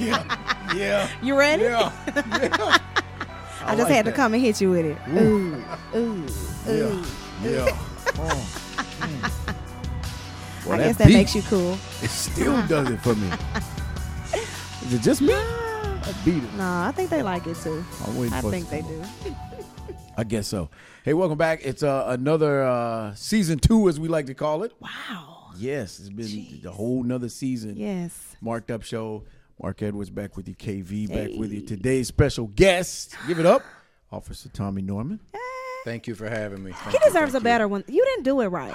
Yeah. 0.00 0.74
Yeah. 0.74 1.08
You 1.22 1.36
ready? 1.38 1.64
Yeah. 1.64 1.92
yeah. 2.16 2.78
I, 3.64 3.76
just 3.76 3.84
like 3.88 3.92
had 3.92 4.04
to 4.06 4.12
come 4.12 4.34
and 4.34 4.42
hit 4.42 4.60
you 4.60 4.70
with 4.70 4.84
it. 4.86 4.98
Ooh, 5.10 5.62
ooh, 5.94 6.26
Yeah. 6.66 6.72
ooh. 6.72 7.04
Yeah. 7.42 7.78
Oh. 8.18 8.58
Mm. 9.02 9.54
Well, 10.64 10.74
I 10.74 10.76
that 10.78 10.84
guess 10.86 10.96
that 10.98 11.08
makes 11.08 11.34
you 11.34 11.42
cool. 11.42 11.72
It 12.02 12.10
still 12.10 12.64
does 12.68 12.88
it 12.88 13.00
for 13.00 13.16
me. 13.16 13.28
Is 14.86 14.94
it 14.94 15.02
just 15.02 15.20
me? 15.20 15.34
I 15.34 16.14
beat 16.24 16.42
it. 16.44 16.54
No, 16.54 16.62
I 16.64 16.92
think 16.94 17.10
they 17.10 17.22
like 17.24 17.48
it 17.48 17.56
too. 17.56 17.84
I 18.00 18.40
think 18.42 18.68
they 18.70 18.82
do. 18.82 19.02
I 20.16 20.22
guess 20.22 20.46
so. 20.46 20.68
Hey, 21.04 21.14
welcome 21.14 21.36
back. 21.36 21.60
It's 21.64 21.82
uh, 21.82 22.04
another 22.08 22.62
uh, 22.62 23.12
season 23.14 23.58
two, 23.58 23.88
as 23.88 23.98
we 23.98 24.06
like 24.06 24.26
to 24.26 24.34
call 24.34 24.62
it. 24.62 24.72
Wow. 24.78 25.50
Yes, 25.56 25.98
it's 25.98 26.10
been 26.10 26.26
Jeez. 26.26 26.62
the 26.62 26.70
whole 26.70 27.02
another 27.02 27.28
season. 27.28 27.76
Yes. 27.76 28.36
Marked 28.40 28.70
up 28.70 28.82
show. 28.84 29.24
Mark 29.60 29.82
Edwards 29.82 30.10
back 30.10 30.36
with 30.36 30.48
you. 30.48 30.54
KV 30.54 31.08
back 31.08 31.30
with 31.38 31.52
you. 31.52 31.60
Hey. 31.60 31.66
Today's 31.66 32.08
special 32.08 32.46
guest. 32.48 33.14
Give 33.26 33.38
it 33.38 33.46
up, 33.46 33.62
Officer 34.10 34.48
Tommy 34.48 34.82
Norman. 34.82 35.20
Thank 35.84 36.06
you 36.06 36.14
for 36.14 36.28
having 36.28 36.62
me. 36.62 36.70
Thank 36.72 36.92
He 36.92 36.98
you, 36.98 37.04
deserves 37.06 37.30
a 37.30 37.38
thank 37.38 37.42
you. 37.42 37.44
better 37.44 37.68
one. 37.68 37.84
You 37.88 38.04
didn't 38.04 38.22
do 38.24 38.40
it 38.40 38.46
right. 38.48 38.72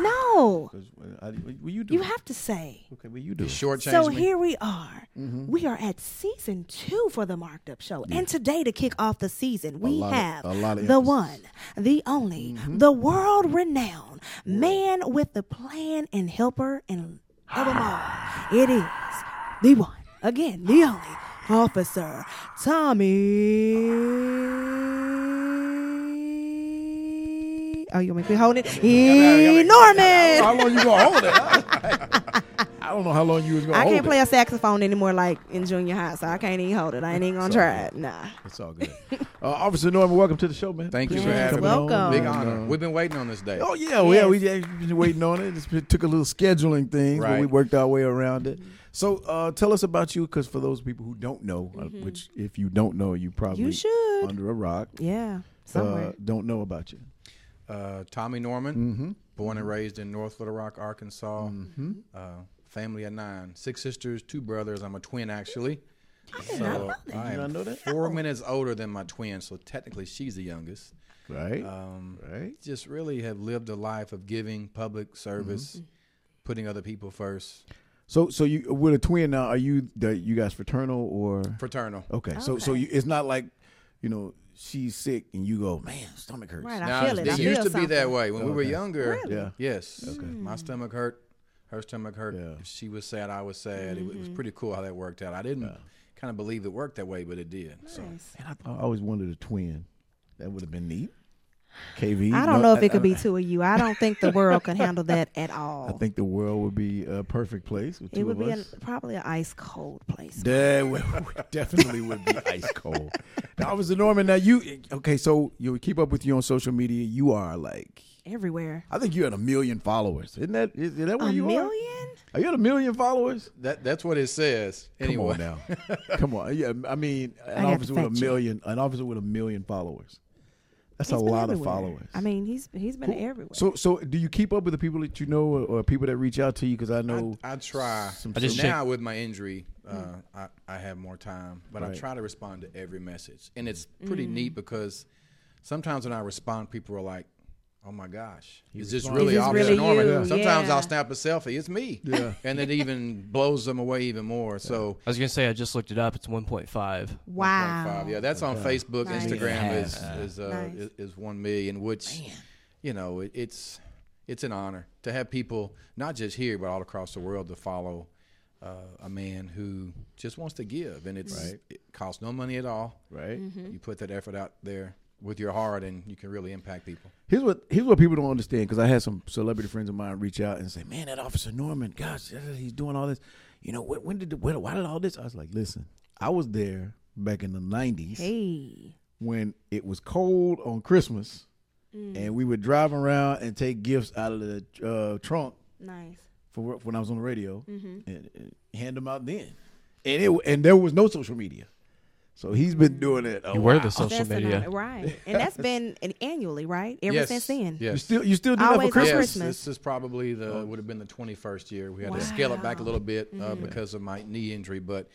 No. 0.00 0.70
'Cause, 0.72 0.84
uh, 1.22 1.26
I- 1.26 1.30
What 1.30 1.72
you? 1.72 1.84
You 1.88 2.00
have 2.02 2.24
to 2.24 2.34
say. 2.34 2.86
Okay, 2.94 3.06
what 3.08 3.20
you 3.22 3.34
do? 3.34 3.46
Short 3.48 3.80
change 3.80 3.94
So 3.94 4.08
me. 4.08 4.16
here 4.16 4.36
we 4.38 4.56
are. 4.56 5.06
Mm-hmm. 5.16 5.46
We 5.48 5.66
are 5.66 5.76
at 5.80 6.00
season 6.00 6.64
two 6.66 7.08
for 7.12 7.26
the 7.26 7.36
Marked 7.36 7.68
Up 7.70 7.80
Show. 7.80 8.04
And 8.10 8.26
today, 8.26 8.64
to 8.64 8.72
kick 8.72 8.94
off 8.98 9.18
the 9.18 9.28
season, 9.28 9.78
we 9.80 9.90
lot 9.90 10.08
of- 10.08 10.14
have 10.14 10.44
a 10.46 10.54
lot 10.54 10.78
of 10.78 10.86
the 10.88 10.94
emphasis. 10.94 11.06
one, 11.06 11.40
the 11.84 12.02
only, 12.06 12.54
Mm-hmm. 12.58 12.78
the 12.78 12.90
world 12.90 13.52
renowned 13.54 14.20
man 14.44 15.02
with 15.12 15.34
the 15.34 15.42
plan 15.44 16.08
and 16.12 16.28
helper 16.30 16.82
and 16.88 17.20
of 17.54 17.66
them 17.66 17.76
all. 17.76 18.00
It 18.50 18.70
is 18.70 18.82
the 19.62 19.74
one, 19.76 19.92
again, 20.22 20.64
the 20.64 20.82
only, 20.84 21.00
Officer 21.48 22.24
Tommy. 22.62 23.76
Oh, 27.94 27.98
you 27.98 28.14
want 28.14 28.30
me 28.30 28.36
holding 28.36 28.64
it? 28.64 28.82
E. 28.82 29.62
Norman. 29.64 30.42
How 30.42 30.54
long 30.56 30.72
you 30.72 30.82
gonna 30.82 31.04
hold 31.04 31.24
it? 31.24 32.42
I 32.82 32.90
don't 32.94 33.04
know 33.04 33.12
how 33.12 33.22
long 33.22 33.44
you 33.44 33.56
was 33.56 33.66
gonna 33.66 33.78
I 33.78 33.84
can't 33.84 33.96
it. 33.98 34.04
play 34.04 34.20
a 34.20 34.26
saxophone 34.26 34.82
anymore 34.82 35.12
like 35.12 35.38
in 35.50 35.66
junior 35.66 35.94
high, 35.94 36.14
so 36.14 36.26
I 36.26 36.38
can't 36.38 36.60
even 36.60 36.76
hold 36.76 36.94
it. 36.94 37.04
I 37.04 37.14
ain't 37.14 37.22
even 37.22 37.40
gonna 37.40 37.52
try 37.52 37.82
it. 37.82 37.94
Nah. 37.94 38.26
It's 38.44 38.60
all 38.60 38.72
good. 38.72 38.90
uh, 39.42 39.48
Officer 39.50 39.90
Norman, 39.90 40.16
welcome 40.16 40.36
to 40.38 40.48
the 40.48 40.54
show, 40.54 40.72
man. 40.72 40.90
Thank 40.90 41.10
you 41.10 41.20
for 41.20 41.32
having 41.32 41.56
me. 41.56 41.62
welcome. 41.62 42.10
Big 42.12 42.24
honor. 42.26 42.60
uh, 42.62 42.64
We've 42.66 42.80
been 42.80 42.92
waiting 42.92 43.16
on 43.18 43.28
this 43.28 43.42
day. 43.42 43.58
Oh 43.60 43.74
yeah, 43.74 44.00
well, 44.00 44.14
yeah, 44.14 44.26
we 44.26 44.38
Yes. 44.38 44.64
yeah, 44.64 44.86
been 44.86 44.96
waiting 44.96 45.22
on 45.22 45.40
it. 45.40 45.56
It's 45.56 45.66
took 45.88 46.02
a 46.02 46.06
little 46.06 46.24
scheduling 46.24 46.90
thing, 46.90 47.20
but 47.20 47.40
we 47.40 47.46
worked 47.46 47.74
our 47.74 47.86
way 47.86 48.02
around 48.02 48.46
it. 48.46 48.60
So, 48.94 49.16
uh, 49.26 49.50
tell 49.52 49.72
us 49.72 49.82
about 49.82 50.14
you, 50.14 50.22
because 50.26 50.46
for 50.46 50.60
those 50.60 50.82
people 50.82 51.06
who 51.06 51.14
don't 51.14 51.42
know, 51.42 51.72
uh, 51.78 51.84
which 52.04 52.28
if 52.36 52.58
you 52.58 52.68
don't 52.68 52.96
know, 52.96 53.14
you 53.14 53.30
probably 53.30 53.64
You 53.64 53.72
should. 53.72 54.24
under 54.28 54.50
a 54.50 54.52
rock. 54.52 54.88
Yeah. 54.98 55.36
Uh, 55.36 55.40
Somewhere. 55.64 56.14
don't 56.22 56.46
know 56.46 56.60
about 56.60 56.92
you. 56.92 56.98
Uh, 57.68 58.04
Tommy 58.10 58.38
Norman, 58.38 58.74
Mm-hmm. 58.74 59.10
born 59.36 59.56
and 59.56 59.66
raised 59.66 59.98
in 59.98 60.12
North 60.12 60.38
Little 60.40 60.52
Rock, 60.54 60.76
Arkansas. 60.78 61.48
Uh, 62.14 62.18
family 62.68 63.04
of 63.04 63.14
nine, 63.14 63.52
six 63.54 63.80
sisters, 63.82 64.22
two 64.22 64.42
brothers. 64.42 64.82
I'm 64.82 64.94
a 64.94 65.00
twin, 65.00 65.30
actually. 65.30 65.80
So 66.44 66.90
I 66.90 67.06
Did 67.06 67.14
I 67.16 67.32
am 67.44 67.52
know 67.52 67.62
that? 67.64 67.78
four 67.78 68.08
minutes 68.10 68.42
older 68.46 68.74
than 68.74 68.90
my 68.90 69.02
twin, 69.04 69.40
so 69.40 69.56
technically 69.56 70.06
she's 70.06 70.34
the 70.34 70.42
youngest. 70.42 70.94
Right, 71.28 71.64
Um, 71.64 72.18
right. 72.30 72.60
Just 72.62 72.86
really 72.86 73.22
have 73.22 73.38
lived 73.40 73.68
a 73.68 73.76
life 73.76 74.12
of 74.12 74.26
giving, 74.26 74.68
public 74.68 75.16
service, 75.16 75.76
Mm-hmm. 75.76 75.84
putting 76.44 76.66
other 76.68 76.82
people 76.82 77.10
first. 77.10 77.64
So, 78.06 78.28
so 78.28 78.44
you 78.44 78.74
with 78.74 78.94
a 78.94 78.98
twin 78.98 79.30
now? 79.30 79.44
Are 79.46 79.56
you 79.56 79.88
the, 79.96 80.14
you 80.16 80.34
guys 80.34 80.52
fraternal 80.52 81.08
or 81.10 81.42
Fraternal. 81.58 82.04
okay? 82.10 82.36
So, 82.40 82.58
so 82.58 82.74
you, 82.74 82.88
it's 82.90 83.06
not 83.06 83.24
like 83.26 83.46
you 84.02 84.08
know 84.08 84.34
she's 84.54 84.96
sick 84.96 85.24
and 85.32 85.46
you 85.46 85.60
go, 85.60 85.78
man, 85.78 86.08
stomach 86.16 86.50
hurts. 86.50 86.64
Right. 86.64 86.82
I 86.82 86.86
Now, 86.86 87.06
feel 87.06 87.18
it. 87.20 87.28
I 87.28 87.32
it 87.32 87.36
feel 87.36 87.50
used 87.56 87.62
to 87.62 87.70
be 87.70 87.86
that 87.86 88.10
way 88.10 88.30
when 88.30 88.44
we 88.44 88.50
were 88.50 88.62
younger. 88.62 89.18
Really? 89.22 89.36
Yeah. 89.36 89.50
Yes. 89.56 90.04
Okay. 90.06 90.26
My 90.26 90.56
stomach 90.56 90.92
hurt. 90.92 91.22
Her 91.68 91.80
stomach 91.80 92.16
hurt. 92.16 92.34
Yeah. 92.34 92.54
If 92.60 92.66
she 92.66 92.90
was 92.90 93.06
sad, 93.06 93.30
I 93.30 93.40
was 93.42 93.56
sad. 93.58 93.96
It, 93.96 94.02
wa- 94.02 94.10
it 94.10 94.14
Mm-hmm. 94.14 94.18
was 94.20 94.28
pretty 94.30 94.52
cool 94.54 94.74
how 94.74 94.82
that 94.82 94.94
worked 94.94 95.22
out. 95.22 95.32
I 95.32 95.40
didn't 95.42 95.72
kind 96.22 96.30
of 96.30 96.36
believe 96.36 96.64
it 96.64 96.72
worked 96.72 96.96
that 96.96 97.06
way, 97.08 97.24
but 97.24 97.36
it 97.36 97.50
did. 97.50 97.76
So 97.86 98.00
Nice. 98.02 98.32
Man, 98.38 98.46
I, 98.48 98.54
thought, 98.54 98.78
I 98.78 98.82
always 98.82 99.00
wanted 99.00 99.28
a 99.28 99.34
twin. 99.34 99.84
That 100.38 100.50
would 100.52 100.62
have 100.62 100.70
been 100.70 100.86
neat. 100.86 101.10
KV. 101.98 102.32
I 102.32 102.46
don't 102.46 102.60
no, 102.60 102.68
know 102.68 102.76
if 102.76 102.82
it 102.82 102.90
could 102.92 103.02
be 103.02 103.14
two 103.14 103.36
of 103.36 103.42
you. 103.42 103.62
I 103.62 103.76
don't 103.78 103.96
think 103.98 104.20
the 104.20 104.30
world 104.30 104.62
could 104.62 104.76
handle 104.76 105.02
that 105.04 105.30
at 105.34 105.50
all. 105.50 105.88
I 105.94 105.98
think 105.98 106.14
the 106.16 106.24
world 106.24 106.62
would 106.62 106.74
be 106.74 107.06
a 107.06 107.24
perfect 107.24 107.66
place 107.66 107.98
with 108.00 108.12
two 108.12 108.20
it 108.20 108.22
would 108.24 108.36
of 108.40 108.44
be 108.46 108.50
an, 108.50 108.60
us. 108.60 108.74
probably 108.80 109.16
an 109.16 109.22
ice 109.24 109.52
cold 109.54 110.06
place. 110.06 110.36
That 110.42 110.86
would- 110.86 111.02
definitely 111.50 112.02
would 112.02 112.24
be 112.24 112.36
ice 112.46 112.70
cold. 112.74 113.10
Now, 113.58 113.72
Officer 113.72 113.96
Norman, 113.96 114.26
now 114.26 114.34
you 114.34 114.80
okay? 114.92 115.16
So 115.16 115.52
you 115.58 115.76
keep 115.78 115.98
up 115.98 116.10
with 116.10 116.24
you 116.26 116.36
on 116.36 116.42
social 116.42 116.72
media. 116.72 117.04
You 117.04 117.32
are 117.32 117.56
like, 117.56 118.02
Everywhere. 118.24 118.84
I 118.90 118.98
think 118.98 119.16
you 119.16 119.24
had 119.24 119.32
a 119.32 119.38
million 119.38 119.80
followers. 119.80 120.36
Isn't 120.38 120.52
that 120.52 120.70
is, 120.74 120.96
is 120.96 121.06
that 121.06 121.18
where 121.18 121.32
you 121.32 121.44
are? 121.46 121.62
A 121.62 121.64
million? 121.64 121.88
are? 122.34 122.38
Are 122.38 122.40
you 122.40 122.48
at 122.48 122.54
a 122.54 122.58
million 122.58 122.94
followers? 122.94 123.50
that 123.60 123.82
that's 123.82 124.04
what 124.04 124.16
it 124.16 124.28
says. 124.28 124.88
Anyway. 125.00 125.36
Come 125.36 125.42
on 125.42 125.58
now, 125.88 125.96
come 126.18 126.34
on. 126.36 126.56
Yeah, 126.56 126.72
I 126.88 126.94
mean, 126.94 127.34
an 127.46 127.64
I 127.64 127.74
officer 127.74 127.94
with 127.94 128.04
a 128.04 128.06
fact 128.08 128.14
check. 128.16 128.22
million, 128.22 128.60
an 128.64 128.78
officer 128.78 129.04
with 129.04 129.18
a 129.18 129.22
million 129.22 129.64
followers. 129.64 130.20
That's 130.98 131.10
He's 131.10 131.20
a 131.20 131.24
been 131.24 131.32
lot 131.32 131.50
of 131.50 131.64
followers. 131.64 132.06
I 132.14 132.20
mean, 132.20 132.44
he's 132.46 132.68
he's 132.72 132.96
been 132.96 133.12
Cool. 133.12 133.28
everywhere. 133.28 133.54
So, 133.54 133.74
so 133.74 133.96
do 133.98 134.16
you 134.18 134.28
keep 134.28 134.52
up 134.52 134.62
with 134.62 134.72
the 134.72 134.78
people 134.78 135.00
that 135.00 135.18
you 135.18 135.26
know, 135.26 135.42
or, 135.46 135.64
or 135.64 135.82
people 135.82 136.06
that 136.06 136.16
reach 136.16 136.38
out 136.38 136.54
to 136.56 136.66
you? 136.66 136.76
Because 136.76 136.92
I 136.92 137.02
know 137.02 137.36
I, 137.42 137.54
I 137.54 137.56
try. 137.56 138.10
Some- 138.10 138.34
I 138.36 138.40
just 138.40 138.56
So 138.56 138.62
now 138.62 138.84
with 138.84 139.00
my 139.00 139.16
injury, 139.16 139.66
uh, 139.88 140.04
I, 140.32 140.46
I 140.68 140.78
have 140.78 140.96
more 140.96 141.16
time, 141.16 141.62
but 141.72 141.82
I 141.82 141.92
try 141.92 142.14
to 142.14 142.22
respond 142.22 142.62
to 142.62 142.76
every 142.76 143.00
message, 143.00 143.50
and 143.56 143.68
it's 143.68 143.86
pretty 144.06 144.28
neat 144.28 144.54
because 144.54 145.06
sometimes 145.62 146.04
when 146.04 146.12
I 146.12 146.20
respond, 146.20 146.70
people 146.70 146.94
are 146.94 147.00
like, 147.02 147.26
"Oh 147.84 147.92
my 147.92 148.06
gosh, 148.08 148.62
is 148.74 148.90
this 148.90 149.08
really 149.08 149.34
Is 149.34 149.40
this 149.40 149.42
Officer 149.42 149.64
really 149.64 149.76
Norman?" 149.76 150.06
you? 150.06 150.24
Sometimes 150.26 150.68
Yeah. 150.68 150.74
I'll 150.74 150.82
snap 150.82 151.10
a 151.10 151.14
selfie, 151.14 151.58
it's 151.58 151.68
me, 151.68 152.00
Yeah. 152.04 152.34
and 152.44 152.58
it 152.60 152.70
even 152.70 153.22
blows 153.30 153.64
them 153.64 153.78
away 153.78 154.02
even 154.02 154.24
more. 154.24 154.58
So. 154.58 154.98
I 155.06 155.10
was 155.10 155.18
gonna 155.18 155.28
say 155.28 155.48
I 155.48 155.52
just 155.52 155.74
looked 155.74 155.90
it 155.90 155.98
up. 155.98 156.14
It's 156.16 156.26
1.5. 156.28 157.18
wow. 157.26 158.04
1.5. 158.04 158.10
Yeah, 158.10 158.20
that's 158.20 158.42
on 158.42 158.56
Facebook. 158.56 159.06
Nice. 159.06 159.26
Instagram 159.26 159.82
is 159.82 159.94
Yeah. 160.00 160.16
is, 160.18 160.38
uh, 160.40 160.48
Nice. 160.48 160.74
is 160.74 160.90
is 160.98 161.16
one 161.16 161.40
million, 161.42 161.80
which 161.80 162.22
you 162.82 162.92
know 162.92 163.20
it, 163.20 163.30
it's 163.34 163.80
it's 164.28 164.44
an 164.44 164.52
honor 164.52 164.86
to 165.02 165.12
have 165.12 165.30
people 165.30 165.74
not 165.96 166.14
just 166.14 166.36
here 166.36 166.56
but 166.58 166.66
all 166.68 166.80
across 166.80 167.12
the 167.14 167.20
world 167.20 167.48
to 167.48 167.56
follow 167.56 168.06
uh, 168.62 168.74
a 169.00 169.08
man 169.08 169.48
who 169.48 169.92
just 170.16 170.38
wants 170.38 170.54
to 170.54 170.62
give, 170.64 171.06
and 171.06 171.18
it's 171.18 171.34
Right. 171.50 171.58
it 171.68 171.80
costs 171.92 172.22
no 172.22 172.32
money 172.32 172.56
at 172.58 172.64
all. 172.64 173.00
right. 173.10 173.40
Mm-hmm. 173.40 173.72
You 173.72 173.78
put 173.80 173.98
that 173.98 174.12
effort 174.12 174.36
out 174.36 174.52
there 174.62 174.94
with 175.22 175.38
your 175.40 175.52
heart, 175.52 175.84
and 175.84 176.02
you 176.06 176.16
can 176.16 176.30
really 176.30 176.52
impact 176.52 176.84
people. 176.84 177.10
Here's 177.28 177.42
what 177.42 177.62
here's 177.70 177.84
what 177.86 177.98
people 177.98 178.16
don't 178.16 178.30
understand 178.30 178.64
because 178.64 178.78
I 178.78 178.86
had 178.86 179.02
some 179.02 179.22
celebrity 179.26 179.68
friends 179.68 179.88
of 179.88 179.94
mine 179.94 180.18
reach 180.18 180.40
out 180.40 180.58
and 180.58 180.70
say, 180.70 180.82
"Man, 180.84 181.06
that 181.06 181.18
Officer 181.18 181.52
Norman, 181.52 181.94
gosh, 181.96 182.32
he's 182.56 182.72
doing 182.72 182.96
all 182.96 183.06
this. 183.06 183.20
You 183.62 183.72
know, 183.72 183.82
when, 183.82 184.00
when 184.00 184.18
did 184.18 184.30
the, 184.30 184.36
when, 184.36 184.60
why 184.60 184.74
did 184.74 184.84
all 184.84 185.00
this?" 185.00 185.16
I 185.18 185.22
was 185.22 185.34
like, 185.34 185.48
"Listen, 185.52 185.86
I 186.20 186.28
was 186.30 186.48
there 186.48 186.94
back 187.16 187.42
in 187.42 187.52
the 187.52 187.60
'90s 187.60 188.18
Hey. 188.18 188.96
when 189.20 189.54
it 189.70 189.84
was 189.84 190.00
cold 190.00 190.58
on 190.64 190.80
Christmas, 190.80 191.46
and 191.94 192.34
we 192.34 192.44
would 192.44 192.60
drive 192.62 192.92
around 192.92 193.42
and 193.42 193.56
take 193.56 193.82
gifts 193.82 194.12
out 194.16 194.32
of 194.32 194.40
the 194.40 194.64
uh, 194.84 195.18
trunk 195.18 195.54
Nice. 195.78 196.16
for 196.52 196.78
when 196.82 196.96
I 196.96 197.00
was 197.00 197.10
on 197.10 197.16
the 197.16 197.22
radio 197.22 197.62
and, 197.68 198.02
and 198.34 198.54
hand 198.74 198.96
them 198.96 199.06
out 199.06 199.24
then, 199.26 199.52
and 200.04 200.22
it 200.22 200.30
and 200.46 200.64
there 200.64 200.76
was 200.76 200.92
no 200.92 201.06
social 201.06 201.36
media, 201.36 201.66
so 202.34 202.52
he's 202.52 202.74
been 202.74 202.98
doing 202.98 203.26
it. 203.26 203.42
A 203.44 203.52
You 203.54 203.60
were 203.60 203.78
the 203.78 203.90
social 203.90 204.18
That's 204.18 204.30
media. 204.30 204.58
honor, 204.58 204.70
right? 204.70 205.16
And 205.26 205.38
that's 205.38 205.56
been 205.56 205.96
an 206.02 206.12
annually, 206.20 206.66
right? 206.66 206.98
Ever 207.02 207.14
yes, 207.14 207.28
since 207.28 207.46
then. 207.46 207.76
yes. 207.80 207.92
You 207.92 207.98
still 207.98 208.24
you 208.24 208.36
still 208.36 208.56
do 208.56 208.64
that 208.64 208.80
for 208.80 208.88
Christmas? 208.88 209.06
Yes, 209.06 209.14
Christmas. 209.14 209.56
this 209.58 209.68
is 209.68 209.78
probably 209.78 210.34
the 210.34 210.52
Oh. 210.52 210.64
would 210.64 210.78
have 210.78 210.86
been 210.86 210.98
the 210.98 211.04
twenty 211.04 211.34
first 211.34 211.70
year. 211.70 211.92
We 211.92 212.04
had 212.04 212.12
to 212.12 212.20
scale 212.20 212.52
it 212.52 212.62
back 212.62 212.80
a 212.80 212.82
little 212.82 213.00
bit 213.00 213.28
uh, 213.32 213.36
mm-hmm. 213.36 213.64
because 213.64 213.94
of 213.94 214.02
my 214.02 214.22
knee 214.26 214.52
injury, 214.52 214.80
but 214.80 215.08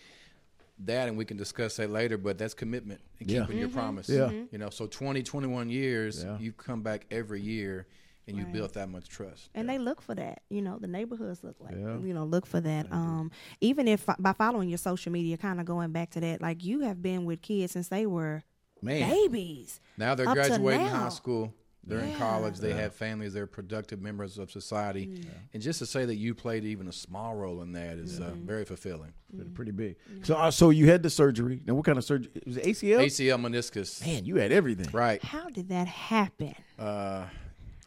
that 0.86 1.08
and 1.08 1.18
we 1.18 1.26
can 1.26 1.38
discuss 1.38 1.78
that 1.78 1.90
later. 1.90 2.18
But 2.18 2.38
that's 2.38 2.54
commitment 2.54 3.02
and 3.20 3.30
Yeah. 3.30 3.42
keeping 3.42 3.58
your 3.58 3.68
mm-hmm. 3.70 3.78
promise. 3.78 4.10
Yeah. 4.10 4.20
Mm-hmm. 4.28 4.46
you 4.52 4.60
know, 4.60 4.70
so 4.70 4.86
20, 4.88 5.24
21 5.24 5.70
years, 5.70 6.24
Yeah. 6.24 6.38
you've 6.40 6.58
come 6.58 6.82
back 6.82 7.06
every 7.10 7.42
year, 7.42 7.88
and 8.28 8.38
you 8.38 8.44
Right. 8.44 8.54
built 8.54 8.74
that 8.74 8.90
much 8.90 9.08
trust. 9.08 9.50
And 9.56 9.68
they 9.70 9.78
look 9.78 10.02
for 10.02 10.16
that. 10.16 10.42
You 10.50 10.62
know, 10.62 10.78
the 10.80 10.88
neighborhoods 10.88 11.44
look 11.44 11.56
like 11.60 11.76
Yeah. 11.76 11.98
you 12.00 12.14
know 12.14 12.26
look 12.26 12.46
for 12.46 12.60
that. 12.62 12.92
Um, 12.92 13.32
even 13.62 13.88
if 13.88 14.06
by 14.20 14.34
following 14.34 14.70
your 14.70 14.78
social 14.78 15.12
media, 15.12 15.38
kind 15.38 15.60
of 15.60 15.66
going 15.66 15.92
back 15.92 16.12
to 16.12 16.20
that, 16.20 16.42
like 16.42 16.64
you 16.64 16.82
have 16.82 17.02
been 17.02 17.26
with 17.26 17.42
kids 17.42 17.74
since 17.74 17.88
they 17.88 18.06
were 18.06 18.44
Man, 18.82 19.10
babies. 19.10 19.80
Now 19.98 20.14
they're 20.16 20.26
graduating 20.34 20.86
now. 20.86 20.90
high 21.04 21.10
school. 21.10 21.54
They're 21.84 22.00
in 22.00 22.16
college. 22.16 22.58
They 22.58 22.74
have 22.74 22.94
families. 22.94 23.32
They're 23.34 23.48
productive 23.48 24.02
members 24.02 24.38
of 24.38 24.52
society. 24.52 25.08
Mm. 25.08 25.26
And 25.54 25.64
just 25.64 25.80
to 25.80 25.86
say 25.86 26.04
that 26.04 26.18
you 26.18 26.36
played 26.36 26.66
even 26.66 26.90
a 26.90 26.92
small 26.92 27.34
role 27.34 27.62
in 27.62 27.72
that 27.72 27.98
is 27.98 28.20
uh, 28.20 28.34
very 28.36 28.66
fulfilling. 28.66 29.14
pretty, 29.34 29.50
pretty 29.52 29.72
big. 29.72 29.96
So, 30.24 30.36
uh, 30.36 30.52
so 30.52 30.70
you 30.70 30.90
had 30.90 31.02
the 31.02 31.10
surgery. 31.10 31.62
Now, 31.66 31.76
what 31.76 31.86
kind 31.86 31.98
of 31.98 32.04
surgery? 32.04 32.30
It 32.36 32.46
Was 32.46 32.58
it 32.58 32.66
ACL? 32.66 33.00
ACL 33.00 33.38
meniscus. 33.40 34.06
Man, 34.06 34.26
you 34.26 34.36
had 34.36 34.52
everything. 34.52 34.88
Right. 34.92 35.24
How 35.24 35.48
did 35.50 35.70
that 35.70 35.88
happen? 35.88 36.56
Uh, 36.78 37.24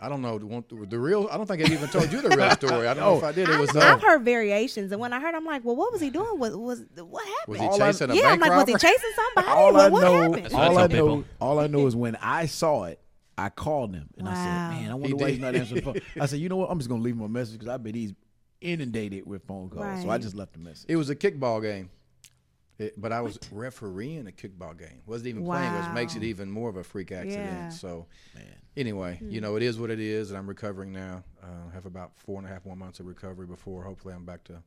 I 0.02 0.08
don't 0.08 0.23
know 0.23 0.38
the, 0.38 0.87
the 0.87 0.99
real. 0.99 1.29
I 1.31 1.37
don't 1.37 1.47
think 1.47 1.61
I 1.69 1.73
even 1.73 1.88
told 1.91 2.11
you 2.11 2.23
the 2.23 2.35
real 2.35 2.50
story. 2.52 2.88
I 2.88 2.94
don't 2.94 3.05
know 3.05 3.19
if 3.19 3.23
I 3.25 3.32
did. 3.32 3.49
It 3.50 3.58
was. 3.58 3.69
I've, 3.70 3.76
Uh, 3.76 3.94
I've 3.97 4.02
heard 4.02 4.25
variations, 4.25 4.91
and 4.93 5.00
when 5.00 5.12
I 5.12 5.20
heard, 5.20 5.35
I'm 5.35 5.44
like, 5.44 5.62
well, 5.64 5.76
what 5.76 5.93
was 5.93 6.00
he 6.00 6.08
doing? 6.11 6.38
Was 6.38 6.56
was 6.56 6.82
what 6.97 7.26
happened? 7.26 7.49
was 7.49 7.61
he 7.61 7.67
All 7.67 7.79
chasing 7.79 8.11
a 8.11 8.14
yeah, 8.14 8.23
I'm 8.29 8.41
bank 8.41 8.50
like, 8.52 8.67
was 8.67 8.69
he 8.82 8.88
chasing 8.88 9.11
somebody? 9.14 9.49
all 9.49 9.73
what 9.75 9.82
I 9.85 9.88
what 9.91 10.00
know, 10.02 10.23
happened? 10.23 10.44
That's 10.44 10.55
what 10.55 10.62
I 10.62 10.67
all 10.69 10.79
I 10.79 10.82
know, 10.87 10.88
people. 10.88 11.25
all 11.41 11.58
I 11.61 11.67
know 11.67 11.87
is 11.87 11.94
when 11.94 12.17
I 12.17 12.47
saw 12.47 12.85
it, 12.85 12.99
I 13.37 13.50
called 13.50 13.94
him 13.94 14.08
and 14.19 14.26
I 14.29 14.35
said, 14.35 14.44
"Man, 14.44 14.82
I 14.85 14.85
He 14.87 14.93
wonder 14.94 15.17
why 15.17 15.31
he's 15.32 15.38
not 15.41 15.55
answering 15.55 15.85
the 15.85 15.93
phone." 15.93 16.00
I 16.23 16.26
said, 16.26 16.38
"You 16.41 16.49
know 16.49 16.56
what? 16.56 16.70
I'm 16.70 16.79
just 16.79 16.88
gonna 16.88 17.03
leave 17.03 17.14
him 17.17 17.23
a 17.23 17.29
message 17.29 17.58
because 17.58 17.69
I 17.69 17.76
bet 17.76 17.94
he's 17.94 18.14
inundated 18.61 19.26
with 19.26 19.44
phone 19.46 19.69
calls." 19.70 20.03
So 20.03 20.11
I 20.11 20.19
just 20.19 20.35
left 20.35 20.56
a 20.56 20.58
message. 20.58 20.87
It 20.88 20.96
was 20.96 21.11
a 21.11 21.17
kickball 21.17 21.61
game. 21.62 21.91
It, 22.81 22.99
but 22.99 23.12
I 23.12 23.21
was 23.21 23.38
refereeing 23.53 24.27
a 24.27 24.31
kickball 24.31 24.77
game. 24.77 25.03
Wasn't 25.06 25.29
even 25.29 25.44
playing, 25.44 25.75
which 25.75 25.91
makes 25.91 26.17
it 26.17 26.23
even 26.23 26.50
more 26.50 26.71
of 26.71 26.77
a 26.77 26.82
freak 26.82 27.12
accident. 27.12 27.47
Yeah. 27.50 27.69
So, 27.69 28.06
Man. 28.35 28.44
anyway, 28.75 29.21
you 29.23 29.43
know, 29.43 29.56
it 29.56 29.62
is 29.62 29.79
what 29.79 29.91
it 29.91 30.00
is, 30.00 30.31
and 30.31 30.38
I'm 30.38 30.49
recovering 30.49 30.91
now. 30.91 31.23
Uh, 31.43 31.71
have 31.75 31.85
about 31.85 32.12
four 32.17 32.38
and 32.38 32.47
a 32.47 32.50
half 32.50 32.65
more 32.65 32.77
months 32.77 32.99
of 32.99 33.06
recovery 33.06 33.47
before 33.47 33.82
hopefully 33.85 34.15
I'm 34.15 34.25
back 34.25 34.44
to 34.44 34.62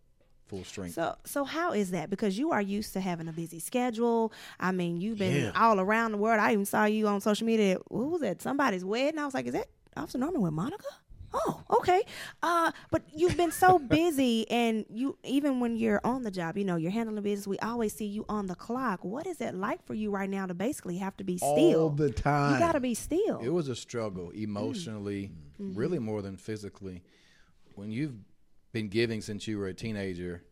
full 0.46 0.64
strength. 0.64 0.94
So, 0.94 1.16
so 1.26 1.44
how 1.44 1.72
is 1.74 1.90
that? 1.92 2.12
Because 2.12 2.38
you 2.38 2.52
are 2.52 2.62
used 2.62 2.94
to 2.94 3.02
having 3.02 3.28
a 3.28 3.32
busy 3.32 3.60
schedule. 3.60 4.32
I 4.60 4.72
mean, 4.72 5.02
you've 5.02 5.18
been 5.18 5.46
Yeah. 5.46 5.52
all 5.56 5.80
around 5.80 6.12
the 6.12 6.18
world. 6.18 6.40
I 6.40 6.52
even 6.54 6.66
saw 6.66 6.86
you 6.86 7.08
on 7.08 7.20
social 7.20 7.48
media. 7.48 7.78
Who 7.90 8.10
was 8.10 8.22
that? 8.22 8.42
Somebody's 8.44 8.86
wedding. 8.86 9.20
I 9.20 9.26
was 9.26 9.34
like, 9.34 9.48
is 9.48 9.54
that 9.54 9.68
Officer 9.98 10.20
Norman 10.20 10.42
with 10.42 10.54
Monica? 10.54 10.86
Oh, 11.34 11.64
okay. 11.78 12.04
Uh, 12.42 12.72
but 12.92 13.04
you've 13.14 13.38
been 13.38 13.52
so 13.52 13.80
busy, 14.00 14.50
and 14.50 14.86
you 14.90 15.18
even 15.24 15.60
when 15.60 15.76
you're 15.76 16.02
on 16.04 16.24
the 16.24 16.32
job, 16.32 16.58
you 16.58 16.66
know, 16.66 16.76
you're 16.76 16.92
handling 16.92 17.24
business. 17.24 17.48
We 17.48 17.60
always 17.60 17.94
see 17.94 18.06
you 18.06 18.26
on 18.30 18.48
the 18.48 18.56
clock. 18.56 19.04
What 19.04 19.26
is 19.26 19.42
it 19.42 19.56
like 19.56 19.86
for 19.86 19.94
you 19.94 20.12
right 20.12 20.30
now 20.30 20.46
to 20.46 20.54
basically 20.54 20.98
have 20.98 21.18
to 21.18 21.24
be 21.24 21.38
still? 21.38 21.82
All 21.82 21.90
the 21.90 22.12
time. 22.12 22.54
You 22.54 22.60
got 22.60 22.74
to 22.74 22.80
be 22.80 22.94
still. 22.94 23.40
It 23.40 23.50
was 23.50 23.68
a 23.70 23.76
struggle 23.76 24.32
mm. 24.34 24.44
emotionally, 24.44 25.32
mm-hmm. 25.60 25.78
really 25.78 26.00
more 26.00 26.22
than 26.22 26.38
physically. 26.38 27.04
When 27.76 27.92
you've 27.92 28.16
been 28.72 28.90
giving 28.90 29.22
since 29.22 29.48
you 29.48 29.58
were 29.58 29.68
a 29.68 29.74
teenager, 29.74 30.44